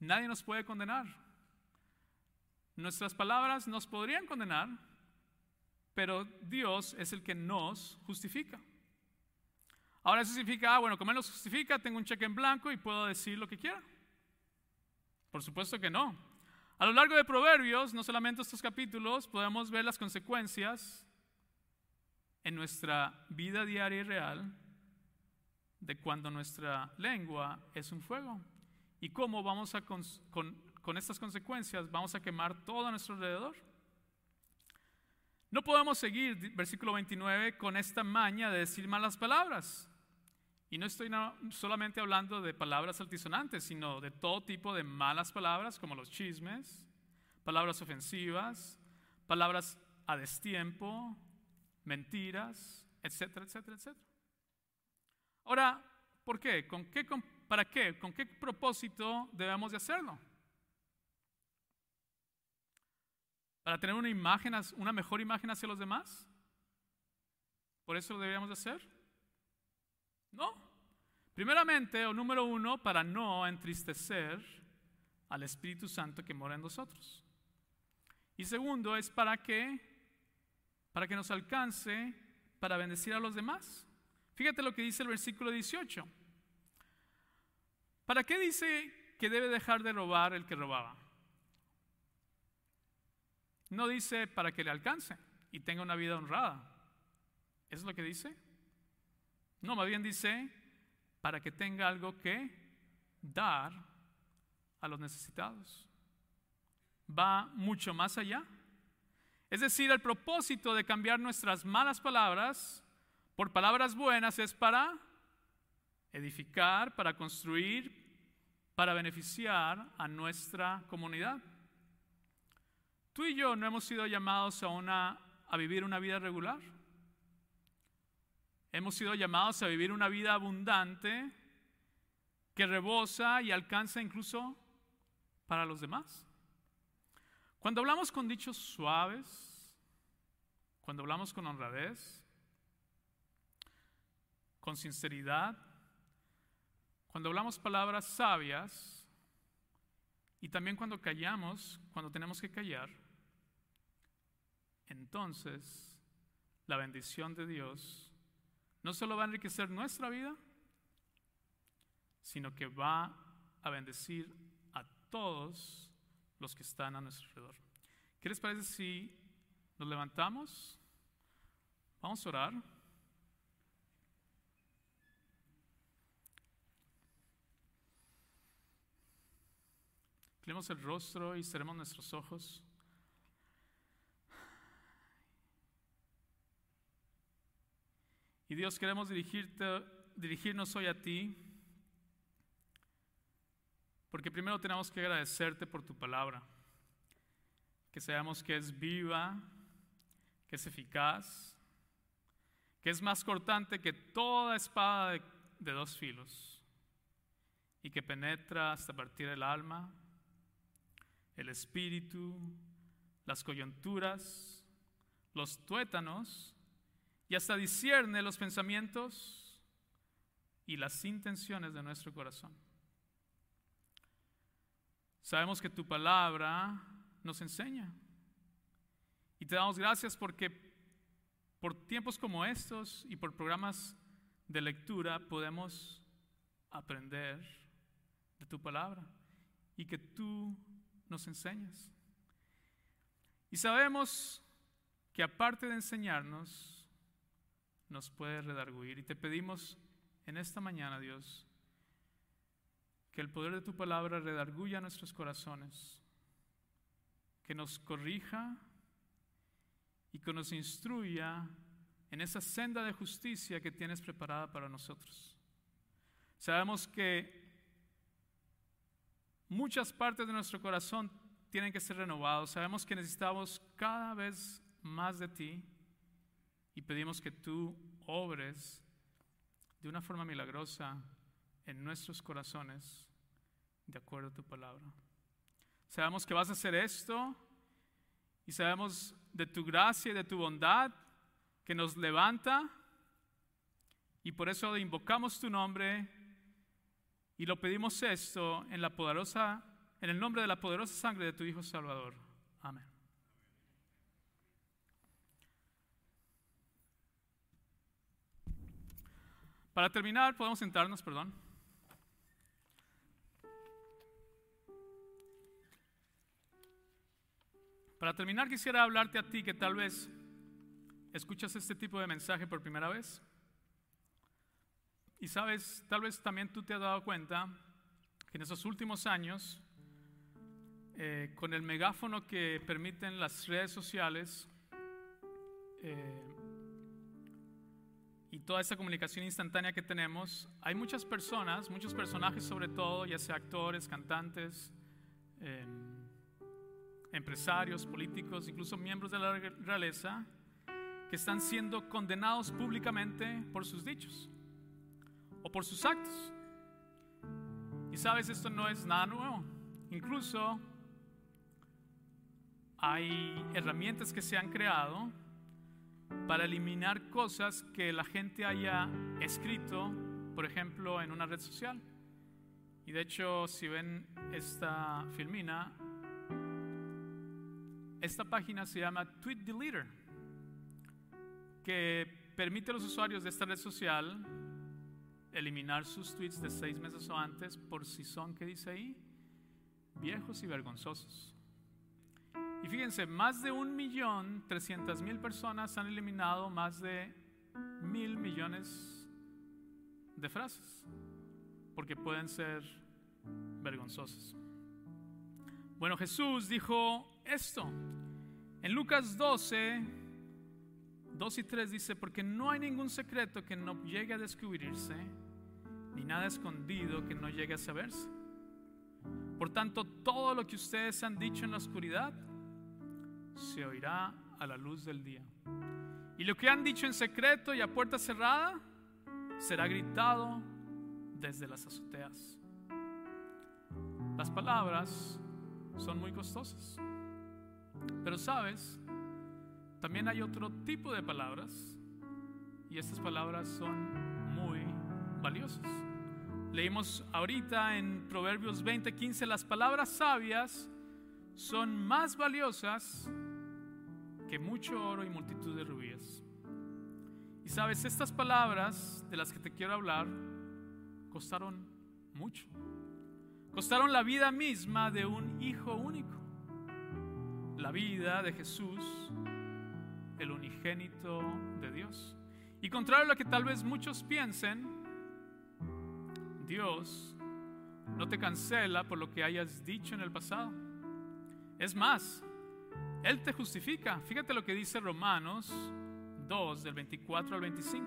Nadie 0.00 0.26
nos 0.26 0.42
puede 0.42 0.64
condenar. 0.64 1.06
Nuestras 2.74 3.14
palabras 3.14 3.68
nos 3.68 3.86
podrían 3.86 4.26
condenar, 4.26 4.68
pero 5.94 6.24
Dios 6.42 6.94
es 6.98 7.12
el 7.12 7.22
que 7.22 7.36
nos 7.36 8.00
justifica. 8.06 8.60
Ahora 10.08 10.22
eso 10.22 10.32
significa, 10.32 10.74
ah, 10.74 10.78
bueno, 10.78 10.96
como 10.96 11.10
Él 11.10 11.16
nos 11.16 11.30
justifica, 11.30 11.78
tengo 11.78 11.98
un 11.98 12.04
cheque 12.06 12.24
en 12.24 12.34
blanco 12.34 12.72
y 12.72 12.78
puedo 12.78 13.04
decir 13.04 13.36
lo 13.36 13.46
que 13.46 13.58
quiera. 13.58 13.82
Por 15.30 15.42
supuesto 15.42 15.78
que 15.78 15.90
no. 15.90 16.16
A 16.78 16.86
lo 16.86 16.92
largo 16.92 17.14
de 17.14 17.26
Proverbios, 17.26 17.92
no 17.92 18.02
solamente 18.02 18.40
estos 18.40 18.62
capítulos, 18.62 19.28
podemos 19.28 19.70
ver 19.70 19.84
las 19.84 19.98
consecuencias 19.98 21.06
en 22.42 22.54
nuestra 22.54 23.26
vida 23.28 23.66
diaria 23.66 24.00
y 24.00 24.02
real 24.02 24.50
de 25.78 25.98
cuando 25.98 26.30
nuestra 26.30 26.90
lengua 26.96 27.60
es 27.74 27.92
un 27.92 28.00
fuego 28.00 28.40
y 29.00 29.10
cómo 29.10 29.42
vamos 29.42 29.74
a 29.74 29.82
con, 29.82 30.02
con 30.30 30.96
estas 30.96 31.18
consecuencias 31.18 31.90
vamos 31.90 32.14
a 32.14 32.22
quemar 32.22 32.64
todo 32.64 32.86
a 32.86 32.90
nuestro 32.90 33.14
alrededor. 33.14 33.54
No 35.50 35.60
podemos 35.60 35.98
seguir, 35.98 36.54
versículo 36.56 36.94
29, 36.94 37.58
con 37.58 37.76
esta 37.76 38.02
maña 38.02 38.50
de 38.50 38.60
decir 38.60 38.88
malas 38.88 39.18
palabras. 39.18 39.86
Y 40.70 40.76
no 40.76 40.86
estoy 40.86 41.10
solamente 41.50 42.00
hablando 42.00 42.42
de 42.42 42.52
palabras 42.52 43.00
altisonantes, 43.00 43.64
sino 43.64 44.00
de 44.00 44.10
todo 44.10 44.44
tipo 44.44 44.74
de 44.74 44.84
malas 44.84 45.32
palabras, 45.32 45.78
como 45.78 45.94
los 45.94 46.10
chismes, 46.10 46.86
palabras 47.42 47.80
ofensivas, 47.80 48.78
palabras 49.26 49.78
a 50.06 50.16
destiempo, 50.16 51.16
mentiras, 51.84 52.86
etcétera, 53.02 53.46
etcétera, 53.46 53.76
etcétera. 53.76 54.06
Ahora, 55.44 55.82
¿por 56.24 56.38
qué? 56.38 56.66
¿Con 56.66 56.84
qué 56.90 57.06
¿Para 57.48 57.64
qué? 57.64 57.98
¿Con 57.98 58.12
qué 58.12 58.26
propósito 58.26 59.30
debemos 59.32 59.70
de 59.70 59.78
hacerlo? 59.78 60.18
¿Para 63.62 63.78
tener 63.80 63.96
una 63.96 64.10
imagen, 64.10 64.52
una 64.76 64.92
mejor 64.92 65.22
imagen 65.22 65.50
hacia 65.50 65.66
los 65.66 65.78
demás? 65.78 66.26
¿Por 67.86 67.96
eso 67.96 68.12
lo 68.12 68.20
deberíamos 68.20 68.50
de 68.50 68.52
hacer? 68.52 68.97
No. 70.32 70.54
Primeramente, 71.34 72.04
o 72.06 72.12
número 72.12 72.44
uno, 72.44 72.82
para 72.82 73.04
no 73.04 73.46
entristecer 73.46 74.44
al 75.28 75.42
Espíritu 75.42 75.88
Santo 75.88 76.24
que 76.24 76.34
mora 76.34 76.54
en 76.54 76.62
nosotros. 76.62 77.22
Y 78.36 78.44
segundo, 78.44 78.96
es 78.96 79.10
para 79.10 79.36
que, 79.36 79.78
para 80.92 81.06
que 81.06 81.16
nos 81.16 81.30
alcance 81.30 82.14
para 82.58 82.76
bendecir 82.76 83.14
a 83.14 83.20
los 83.20 83.34
demás. 83.34 83.86
Fíjate 84.34 84.62
lo 84.62 84.74
que 84.74 84.82
dice 84.82 85.02
el 85.02 85.08
versículo 85.08 85.50
18. 85.50 86.06
¿Para 88.06 88.24
qué 88.24 88.38
dice 88.38 89.14
que 89.18 89.28
debe 89.28 89.48
dejar 89.48 89.82
de 89.82 89.92
robar 89.92 90.32
el 90.32 90.46
que 90.46 90.54
robaba? 90.54 90.96
No 93.70 93.86
dice 93.86 94.26
para 94.26 94.52
que 94.52 94.64
le 94.64 94.70
alcance 94.70 95.16
y 95.50 95.60
tenga 95.60 95.82
una 95.82 95.94
vida 95.94 96.16
honrada. 96.16 96.64
¿Es 97.68 97.82
lo 97.82 97.94
que 97.94 98.02
dice? 98.02 98.34
No, 99.60 99.74
más 99.74 99.86
bien 99.86 100.02
dice, 100.02 100.48
para 101.20 101.40
que 101.40 101.50
tenga 101.50 101.88
algo 101.88 102.18
que 102.18 102.50
dar 103.20 103.72
a 104.80 104.88
los 104.88 105.00
necesitados. 105.00 105.86
Va 107.10 107.46
mucho 107.54 107.92
más 107.92 108.18
allá. 108.18 108.44
Es 109.50 109.60
decir, 109.60 109.90
el 109.90 110.00
propósito 110.00 110.74
de 110.74 110.84
cambiar 110.84 111.18
nuestras 111.18 111.64
malas 111.64 112.00
palabras 112.00 112.84
por 113.34 113.52
palabras 113.52 113.94
buenas 113.94 114.38
es 114.38 114.52
para 114.52 114.98
edificar, 116.12 116.94
para 116.94 117.16
construir, 117.16 117.92
para 118.74 118.94
beneficiar 118.94 119.92
a 119.96 120.06
nuestra 120.06 120.84
comunidad. 120.88 121.38
Tú 123.12 123.24
y 123.24 123.34
yo 123.34 123.56
no 123.56 123.66
hemos 123.66 123.84
sido 123.84 124.06
llamados 124.06 124.62
a, 124.62 124.68
una, 124.68 125.18
a 125.48 125.56
vivir 125.56 125.82
una 125.82 125.98
vida 125.98 126.18
regular. 126.18 126.60
Hemos 128.70 128.94
sido 128.94 129.14
llamados 129.14 129.62
a 129.62 129.66
vivir 129.66 129.92
una 129.92 130.08
vida 130.08 130.34
abundante 130.34 131.32
que 132.54 132.66
rebosa 132.66 133.40
y 133.40 133.50
alcanza 133.50 134.02
incluso 134.02 134.56
para 135.46 135.64
los 135.64 135.80
demás. 135.80 136.26
Cuando 137.58 137.80
hablamos 137.80 138.12
con 138.12 138.28
dichos 138.28 138.56
suaves, 138.56 139.72
cuando 140.82 141.02
hablamos 141.02 141.32
con 141.32 141.46
honradez, 141.46 142.22
con 144.60 144.76
sinceridad, 144.76 145.56
cuando 147.08 147.30
hablamos 147.30 147.58
palabras 147.58 148.04
sabias 148.04 149.06
y 150.40 150.48
también 150.50 150.76
cuando 150.76 151.00
callamos, 151.00 151.80
cuando 151.92 152.10
tenemos 152.10 152.40
que 152.40 152.50
callar, 152.50 152.90
entonces 154.86 155.98
la 156.66 156.76
bendición 156.76 157.34
de 157.34 157.46
Dios 157.46 158.07
no 158.82 158.94
solo 158.94 159.16
va 159.16 159.24
a 159.24 159.26
enriquecer 159.26 159.70
nuestra 159.70 160.08
vida, 160.08 160.36
sino 162.22 162.54
que 162.54 162.66
va 162.66 163.16
a 163.62 163.70
bendecir 163.70 164.34
a 164.74 164.84
todos 165.10 165.90
los 166.38 166.54
que 166.54 166.62
están 166.62 166.96
a 166.96 167.00
nuestro 167.00 167.26
alrededor. 167.28 167.56
¿Qué 168.20 168.28
les 168.28 168.40
parece 168.40 168.62
si 168.62 169.18
nos 169.78 169.88
levantamos? 169.88 170.78
Vamos 172.00 172.24
a 172.24 172.28
orar. 172.28 172.52
Inclinemos 180.38 180.70
el 180.70 180.80
rostro 180.80 181.36
y 181.36 181.44
cerremos 181.44 181.76
nuestros 181.76 182.12
ojos. 182.14 182.62
Y 188.50 188.54
Dios, 188.54 188.78
queremos 188.78 189.10
dirigirte, 189.10 189.84
dirigirnos 190.16 190.74
hoy 190.74 190.86
a 190.86 190.98
ti, 191.02 191.36
porque 194.10 194.30
primero 194.30 194.58
tenemos 194.58 194.90
que 194.90 195.00
agradecerte 195.00 195.66
por 195.66 195.84
tu 195.84 195.94
palabra, 195.94 196.42
que 197.92 198.00
sabemos 198.00 198.42
que 198.42 198.56
es 198.56 198.78
viva, 198.78 199.38
que 200.46 200.56
es 200.56 200.66
eficaz, 200.66 201.54
que 202.80 202.88
es 202.88 203.02
más 203.02 203.22
cortante 203.22 203.82
que 203.82 203.92
toda 203.92 204.56
espada 204.56 205.10
de, 205.10 205.22
de 205.58 205.72
dos 205.72 205.98
filos 205.98 206.62
y 207.82 207.90
que 207.90 208.02
penetra 208.02 208.72
hasta 208.72 208.94
partir 208.94 209.28
el 209.28 209.42
alma, 209.42 209.92
el 211.36 211.50
espíritu, 211.50 212.34
las 213.26 213.44
coyunturas, 213.44 214.64
los 215.34 215.66
tuétanos 215.66 216.57
y 217.28 217.34
hasta 217.34 217.56
discierne 217.56 218.22
los 218.22 218.36
pensamientos 218.36 219.60
y 220.66 220.76
las 220.76 221.04
intenciones 221.04 221.74
de 221.74 221.82
nuestro 221.82 222.12
corazón. 222.12 222.52
Sabemos 225.22 225.60
que 225.60 225.68
tu 225.68 225.86
palabra 225.86 226.82
nos 227.22 227.40
enseña 227.42 227.92
y 229.38 229.46
te 229.46 229.56
damos 229.56 229.78
gracias 229.78 230.16
porque 230.16 230.50
por 231.60 231.74
tiempos 231.86 232.18
como 232.18 232.44
estos 232.44 233.04
y 233.08 233.16
por 233.16 233.34
programas 233.34 233.96
de 234.46 234.62
lectura 234.62 235.18
podemos 235.18 236.02
aprender 236.70 237.40
de 238.38 238.46
tu 238.46 238.60
palabra 238.60 239.06
y 239.76 239.84
que 239.84 239.98
tú 239.98 240.56
nos 241.08 241.26
enseñas. 241.26 241.92
Y 243.50 243.56
sabemos 243.56 244.42
que 245.12 245.22
aparte 245.22 245.66
de 245.66 245.74
enseñarnos, 245.74 246.77
nos 247.88 248.10
puede 248.10 248.42
redarguir. 248.42 248.98
Y 248.98 249.02
te 249.02 249.16
pedimos 249.16 249.78
en 250.26 250.36
esta 250.36 250.60
mañana, 250.60 250.98
Dios, 251.00 251.46
que 253.12 253.20
el 253.20 253.30
poder 253.30 253.54
de 253.54 253.62
tu 253.62 253.74
palabra 253.74 254.20
redarguya 254.20 254.80
nuestros 254.80 255.12
corazones, 255.12 256.00
que 257.44 257.54
nos 257.54 257.78
corrija 257.78 258.56
y 260.12 260.18
que 260.18 260.32
nos 260.32 260.52
instruya 260.52 261.48
en 262.10 262.20
esa 262.20 262.40
senda 262.40 262.82
de 262.84 262.92
justicia 262.92 263.60
que 263.60 263.70
tienes 263.72 264.00
preparada 264.00 264.50
para 264.50 264.68
nosotros. 264.68 265.36
Sabemos 266.38 266.86
que 266.86 267.48
muchas 269.48 269.92
partes 269.92 270.26
de 270.26 270.32
nuestro 270.32 270.60
corazón 270.60 271.10
tienen 271.50 271.72
que 271.72 271.80
ser 271.80 271.96
renovados. 271.96 272.50
Sabemos 272.50 272.84
que 272.84 272.94
necesitamos 272.94 273.60
cada 273.76 274.14
vez 274.14 274.62
más 274.82 275.18
de 275.18 275.28
ti 275.28 275.64
y 276.78 276.82
pedimos 276.82 277.20
que 277.20 277.32
tú 277.32 277.76
obres 278.06 278.80
de 279.80 279.88
una 279.88 280.00
forma 280.00 280.24
milagrosa 280.24 280.96
en 281.66 281.82
nuestros 281.82 282.22
corazones 282.22 283.04
de 283.84 283.98
acuerdo 283.98 284.28
a 284.28 284.32
tu 284.32 284.44
palabra. 284.44 284.86
Sabemos 285.88 286.24
que 286.24 286.34
vas 286.34 286.50
a 286.50 286.52
hacer 286.52 286.76
esto 286.76 287.34
y 288.46 288.52
sabemos 288.52 289.12
de 289.32 289.44
tu 289.46 289.64
gracia 289.64 290.12
y 290.12 290.14
de 290.14 290.22
tu 290.22 290.38
bondad 290.38 290.94
que 291.64 291.74
nos 291.74 291.96
levanta 291.96 292.70
y 294.22 294.30
por 294.30 294.48
eso 294.48 294.76
invocamos 294.76 295.40
tu 295.40 295.50
nombre 295.50 296.08
y 297.36 297.44
lo 297.44 297.58
pedimos 297.58 298.00
esto 298.04 298.64
en 298.70 298.80
la 298.80 298.94
poderosa 298.94 299.64
en 300.00 300.10
el 300.10 300.20
nombre 300.20 300.42
de 300.42 300.48
la 300.48 300.60
poderosa 300.60 300.94
sangre 300.94 301.24
de 301.24 301.32
tu 301.32 301.42
hijo 301.42 301.60
Salvador. 301.60 302.14
Amén. 302.60 302.97
Para 309.78 309.90
terminar, 309.90 310.36
podemos 310.36 310.58
sentarnos, 310.58 311.00
perdón. 311.00 311.32
Para 318.00 318.12
terminar, 318.12 318.48
quisiera 318.48 318.82
hablarte 318.82 319.20
a 319.20 319.22
ti 319.30 319.44
que 319.44 319.54
tal 319.54 319.76
vez 319.76 320.10
escuchas 321.12 321.54
este 321.54 321.76
tipo 321.76 322.00
de 322.00 322.08
mensaje 322.08 322.48
por 322.48 322.60
primera 322.60 322.88
vez. 322.88 323.22
Y 325.20 325.28
sabes, 325.28 325.86
tal 325.88 326.00
vez 326.00 326.20
también 326.20 326.52
tú 326.52 326.64
te 326.64 326.74
has 326.74 326.80
dado 326.80 327.04
cuenta 327.04 327.46
que 328.32 328.38
en 328.38 328.42
esos 328.42 328.64
últimos 328.64 329.06
años, 329.06 329.62
eh, 330.96 331.32
con 331.36 331.54
el 331.54 331.62
megáfono 331.62 332.26
que 332.26 332.60
permiten 332.66 333.20
las 333.20 333.46
redes 333.46 333.70
sociales 333.70 334.48
eh, 335.84 336.37
y 338.30 338.40
toda 338.40 338.60
esta 338.60 338.76
comunicación 338.76 339.24
instantánea 339.24 339.72
que 339.72 339.82
tenemos, 339.82 340.48
hay 340.60 340.74
muchas 340.74 341.04
personas, 341.04 341.70
muchos 341.70 341.94
personajes 341.94 342.44
sobre 342.44 342.68
todo, 342.68 343.06
ya 343.06 343.18
sea 343.18 343.36
actores, 343.36 343.88
cantantes, 343.88 344.72
eh, 345.40 345.64
empresarios, 347.12 347.86
políticos, 347.86 348.48
incluso 348.48 348.76
miembros 348.76 349.10
de 349.10 349.18
la 349.18 349.38
realeza, 349.38 350.26
que 351.08 351.16
están 351.16 351.40
siendo 351.40 351.88
condenados 351.88 352.52
públicamente 352.52 353.42
por 353.50 353.64
sus 353.64 353.82
dichos 353.84 354.28
o 355.42 355.50
por 355.50 355.64
sus 355.64 355.84
actos. 355.86 356.32
Y 357.90 357.96
sabes, 357.96 358.28
esto 358.28 358.50
no 358.50 358.68
es 358.68 358.84
nada 358.84 359.06
nuevo. 359.06 359.42
Incluso 359.90 360.60
hay 362.76 363.42
herramientas 363.54 364.12
que 364.12 364.20
se 364.20 364.36
han 364.36 364.50
creado 364.50 365.10
para 366.26 366.44
eliminar 366.44 367.10
cosas 367.10 367.62
que 367.74 367.92
la 367.92 368.04
gente 368.04 368.44
haya 368.44 368.88
escrito, 369.20 369.92
por 370.34 370.44
ejemplo, 370.44 371.00
en 371.02 371.10
una 371.10 371.26
red 371.26 371.40
social. 371.40 371.80
Y 372.86 372.92
de 372.92 373.00
hecho, 373.00 373.46
si 373.46 373.68
ven 373.68 374.06
esta 374.32 375.04
filmina, 375.16 375.72
esta 378.00 378.24
página 378.24 378.64
se 378.64 378.80
llama 378.80 379.04
Tweet 379.20 379.38
Deleter, 379.44 379.86
que 381.64 382.32
permite 382.36 382.70
a 382.70 382.74
los 382.74 382.84
usuarios 382.84 383.22
de 383.22 383.30
esta 383.30 383.44
red 383.44 383.56
social 383.56 384.24
eliminar 385.32 385.84
sus 385.84 386.14
tweets 386.14 386.40
de 386.40 386.50
seis 386.50 386.78
meses 386.78 387.08
o 387.10 387.16
antes 387.16 387.56
por 387.56 387.84
si 387.84 388.04
son, 388.04 388.34
¿qué 388.34 388.44
dice 388.44 388.70
ahí? 388.70 388.96
Viejos 390.00 390.42
y 390.42 390.46
vergonzosos. 390.46 391.37
Y 392.62 392.68
fíjense, 392.68 393.06
más 393.06 393.42
de 393.42 393.52
un 393.52 393.74
millón 393.76 394.44
trescientas 394.48 395.02
mil 395.02 395.18
personas 395.18 395.76
han 395.78 395.86
eliminado 395.86 396.50
más 396.50 396.80
de 396.80 397.12
mil 397.82 398.16
millones 398.16 399.08
de 400.16 400.28
frases 400.28 400.84
porque 401.78 401.94
pueden 401.94 402.28
ser 402.28 402.64
vergonzosas. 403.62 404.34
Bueno, 405.78 405.96
Jesús 405.96 406.48
dijo 406.48 407.06
esto. 407.24 407.70
En 408.62 408.72
Lucas 408.72 409.16
12, 409.16 409.84
2 411.14 411.38
y 411.38 411.44
3 411.44 411.70
dice, 411.70 411.94
porque 411.94 412.24
no 412.24 412.50
hay 412.50 412.58
ningún 412.58 412.90
secreto 412.90 413.44
que 413.44 413.54
no 413.54 413.80
llegue 413.84 414.14
a 414.14 414.18
descubrirse, 414.18 414.96
ni 415.94 416.02
nada 416.02 416.26
escondido 416.26 417.06
que 417.06 417.14
no 417.14 417.28
llegue 417.28 417.54
a 417.54 417.58
saberse. 417.58 418.08
Por 419.38 419.50
tanto, 419.50 419.84
todo 419.84 420.34
lo 420.34 420.44
que 420.44 420.56
ustedes 420.56 421.04
han 421.04 421.16
dicho 421.16 421.44
en 421.44 421.52
la 421.52 421.58
oscuridad 421.58 422.12
se 423.38 423.64
oirá 423.64 424.12
a 424.38 424.46
la 424.46 424.56
luz 424.56 424.84
del 424.84 425.02
día. 425.02 425.22
Y 426.16 426.24
lo 426.24 426.36
que 426.36 426.48
han 426.48 426.64
dicho 426.64 426.86
en 426.86 426.92
secreto 426.92 427.54
y 427.54 427.60
a 427.60 427.68
puerta 427.68 427.98
cerrada 427.98 428.60
será 429.38 429.66
gritado 429.68 430.42
desde 431.14 431.46
las 431.46 431.64
azoteas. 431.66 432.38
Las 434.16 434.30
palabras 434.30 435.20
son 435.78 435.98
muy 435.98 436.12
costosas. 436.12 436.78
Pero 438.02 438.18
sabes, 438.18 438.80
también 439.80 440.08
hay 440.08 440.22
otro 440.22 440.50
tipo 440.64 440.92
de 440.92 441.02
palabras 441.02 441.76
y 442.68 442.78
estas 442.78 442.98
palabras 442.98 443.48
son 443.48 444.34
muy 444.34 444.60
valiosas. 445.22 445.66
Leímos 446.52 447.04
ahorita 447.12 447.76
en 447.78 448.08
Proverbios 448.08 448.64
20:15, 448.64 449.26
las 449.26 449.44
palabras 449.44 449.88
sabias 449.88 450.68
son 451.38 451.86
más 451.86 452.16
valiosas 452.16 453.08
que 454.28 454.40
mucho 454.40 454.88
oro 454.88 455.04
y 455.04 455.08
multitud 455.08 455.54
de 455.54 455.62
rubíes. 455.62 456.24
Y 457.44 457.48
sabes, 457.48 457.84
estas 457.84 458.10
palabras 458.10 459.06
de 459.08 459.16
las 459.16 459.32
que 459.32 459.38
te 459.38 459.52
quiero 459.52 459.74
hablar 459.74 460.08
costaron 461.10 461.64
mucho. 462.12 462.44
Costaron 463.52 463.92
la 463.92 464.02
vida 464.02 464.32
misma 464.32 464.90
de 464.90 465.06
un 465.06 465.40
hijo 465.40 465.76
único. 465.76 466.18
La 467.56 467.70
vida 467.70 468.20
de 468.24 468.32
Jesús, 468.32 469.12
el 470.18 470.32
unigénito 470.32 471.22
de 471.60 471.70
Dios. 471.70 472.16
Y 472.60 472.68
contrario 472.68 473.04
a 473.04 473.08
lo 473.10 473.16
que 473.16 473.24
tal 473.24 473.44
vez 473.44 473.62
muchos 473.62 474.02
piensen, 474.02 474.66
Dios 476.48 477.16
no 477.96 478.08
te 478.08 478.18
cancela 478.18 478.82
por 478.82 478.98
lo 478.98 479.08
que 479.08 479.22
hayas 479.22 479.64
dicho 479.64 479.94
en 479.94 480.00
el 480.00 480.10
pasado. 480.10 480.67
Es 481.58 481.74
más, 481.74 482.22
Él 483.02 483.22
te 483.22 483.32
justifica. 483.32 484.00
Fíjate 484.00 484.32
lo 484.32 484.44
que 484.44 484.54
dice 484.54 484.78
Romanos 484.78 485.52
2, 486.28 486.62
del 486.62 486.74
24 486.74 487.34
al 487.34 487.40
25. 487.40 487.86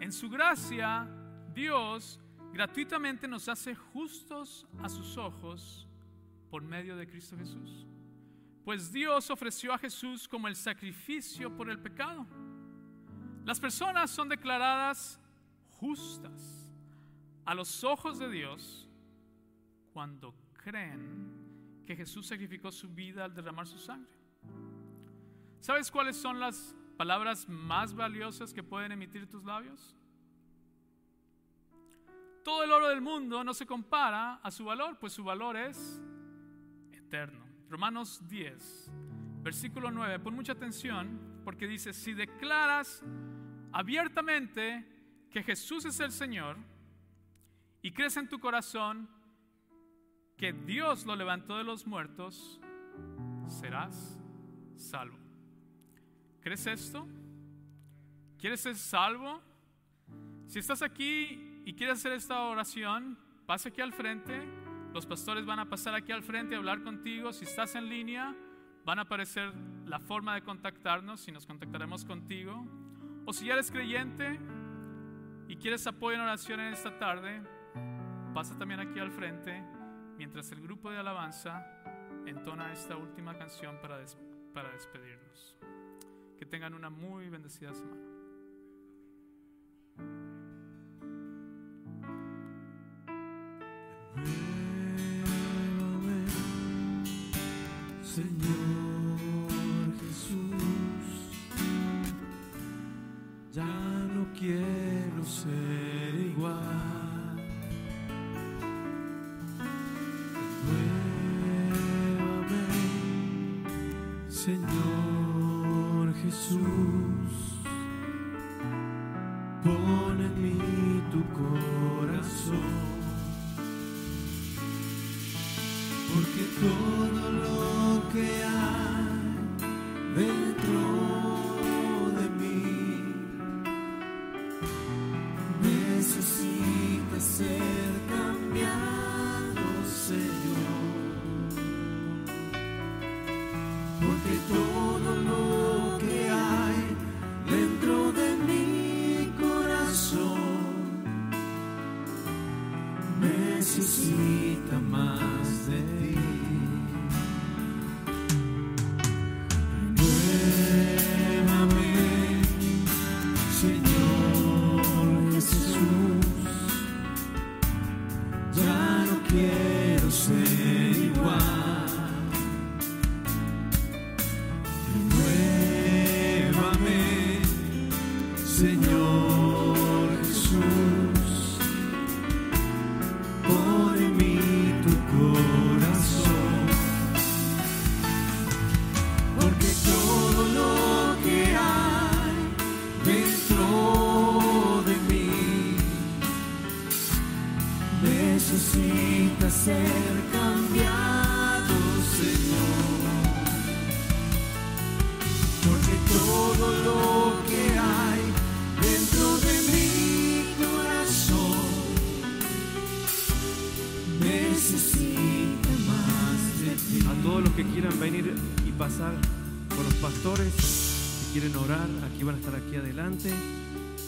En 0.00 0.12
su 0.12 0.28
gracia, 0.28 1.08
Dios 1.54 2.20
gratuitamente 2.52 3.28
nos 3.28 3.48
hace 3.48 3.74
justos 3.74 4.66
a 4.82 4.88
sus 4.88 5.16
ojos 5.16 5.86
por 6.50 6.62
medio 6.62 6.96
de 6.96 7.06
Cristo 7.06 7.36
Jesús. 7.36 7.86
Pues 8.64 8.92
Dios 8.92 9.30
ofreció 9.30 9.72
a 9.72 9.78
Jesús 9.78 10.26
como 10.26 10.48
el 10.48 10.56
sacrificio 10.56 11.54
por 11.56 11.70
el 11.70 11.78
pecado. 11.78 12.26
Las 13.44 13.60
personas 13.60 14.10
son 14.10 14.28
declaradas 14.28 15.20
justas 15.78 16.70
a 17.44 17.54
los 17.54 17.82
ojos 17.84 18.18
de 18.18 18.28
Dios 18.28 18.88
cuando 19.92 20.34
creen 20.52 21.37
que 21.88 21.96
Jesús 21.96 22.26
sacrificó 22.26 22.70
su 22.70 22.86
vida 22.90 23.24
al 23.24 23.32
derramar 23.32 23.66
su 23.66 23.78
sangre. 23.78 24.12
¿Sabes 25.58 25.90
cuáles 25.90 26.18
son 26.18 26.38
las 26.38 26.76
palabras 26.98 27.48
más 27.48 27.94
valiosas 27.94 28.52
que 28.52 28.62
pueden 28.62 28.92
emitir 28.92 29.26
tus 29.26 29.42
labios? 29.42 29.96
Todo 32.44 32.62
el 32.62 32.72
oro 32.72 32.88
del 32.88 33.00
mundo 33.00 33.42
no 33.42 33.54
se 33.54 33.64
compara 33.64 34.34
a 34.34 34.50
su 34.50 34.66
valor, 34.66 34.98
pues 34.98 35.14
su 35.14 35.24
valor 35.24 35.56
es 35.56 35.98
eterno. 36.92 37.46
Romanos 37.70 38.20
10, 38.28 38.90
versículo 39.42 39.90
9, 39.90 40.18
pon 40.18 40.34
mucha 40.34 40.52
atención 40.52 41.40
porque 41.42 41.66
dice, 41.66 41.94
si 41.94 42.12
declaras 42.12 43.02
abiertamente 43.72 45.26
que 45.30 45.42
Jesús 45.42 45.86
es 45.86 45.98
el 46.00 46.12
Señor 46.12 46.58
y 47.80 47.92
crees 47.92 48.18
en 48.18 48.28
tu 48.28 48.38
corazón 48.38 49.08
que 50.38 50.52
Dios 50.52 51.04
lo 51.04 51.16
levantó 51.16 51.58
de 51.58 51.64
los 51.64 51.84
muertos, 51.86 52.60
serás 53.48 54.18
salvo. 54.76 55.18
¿Crees 56.40 56.64
esto? 56.68 57.06
¿Quieres 58.38 58.60
ser 58.60 58.76
salvo? 58.76 59.42
Si 60.46 60.60
estás 60.60 60.80
aquí 60.80 61.60
y 61.64 61.74
quieres 61.74 61.98
hacer 61.98 62.12
esta 62.12 62.40
oración, 62.42 63.18
pasa 63.46 63.68
aquí 63.68 63.80
al 63.80 63.92
frente. 63.92 64.40
Los 64.94 65.06
pastores 65.06 65.44
van 65.44 65.58
a 65.58 65.68
pasar 65.68 65.94
aquí 65.94 66.12
al 66.12 66.22
frente 66.22 66.54
a 66.54 66.58
hablar 66.58 66.84
contigo. 66.84 67.32
Si 67.32 67.44
estás 67.44 67.74
en 67.74 67.88
línea, 67.88 68.34
van 68.84 69.00
a 69.00 69.02
aparecer 69.02 69.52
la 69.86 69.98
forma 69.98 70.36
de 70.36 70.42
contactarnos 70.42 71.26
y 71.26 71.32
nos 71.32 71.46
contactaremos 71.46 72.04
contigo. 72.04 72.64
O 73.26 73.32
si 73.32 73.46
ya 73.46 73.54
eres 73.54 73.72
creyente 73.72 74.38
y 75.48 75.56
quieres 75.56 75.84
apoyo 75.88 76.14
en 76.14 76.22
oración 76.22 76.60
en 76.60 76.72
esta 76.72 76.96
tarde, 76.96 77.42
pasa 78.32 78.56
también 78.56 78.78
aquí 78.78 79.00
al 79.00 79.10
frente 79.10 79.77
mientras 80.18 80.50
el 80.50 80.60
grupo 80.60 80.90
de 80.90 80.98
alabanza 80.98 81.64
entona 82.26 82.72
esta 82.72 82.96
última 82.96 83.38
canción 83.38 83.80
para, 83.80 84.04
para 84.52 84.70
despedirnos. 84.72 85.56
Que 86.36 86.44
tengan 86.44 86.74
una 86.74 86.90
muy 86.90 87.30
bendecida 87.30 87.72
semana. 87.72 88.17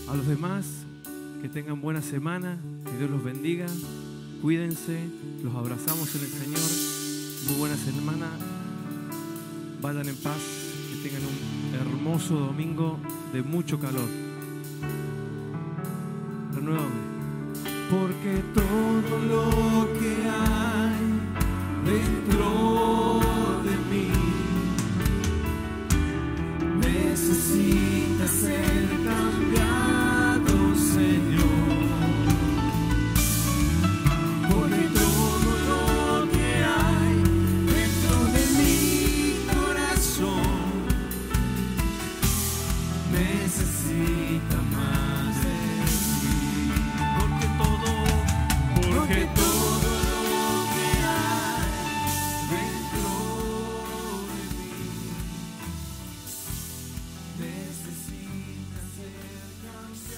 A 0.08 0.14
los 0.14 0.24
demás, 0.28 0.66
que 1.42 1.48
tengan 1.48 1.80
buena 1.80 2.00
semana, 2.00 2.58
que 2.84 2.96
Dios 2.96 3.10
los 3.10 3.24
bendiga, 3.24 3.66
cuídense, 4.40 5.00
los 5.42 5.52
abrazamos 5.56 6.14
en 6.14 6.20
el 6.20 6.28
Señor. 6.28 7.48
Muy 7.48 7.58
buena 7.58 7.76
semana, 7.76 8.30
vayan 9.82 10.08
en 10.08 10.14
paz, 10.14 10.38
que 10.90 11.08
tengan 11.08 11.22
un 11.24 11.74
hermoso 11.74 12.36
domingo 12.36 13.00
de 13.32 13.42
mucho 13.42 13.80
calor. 13.80 14.29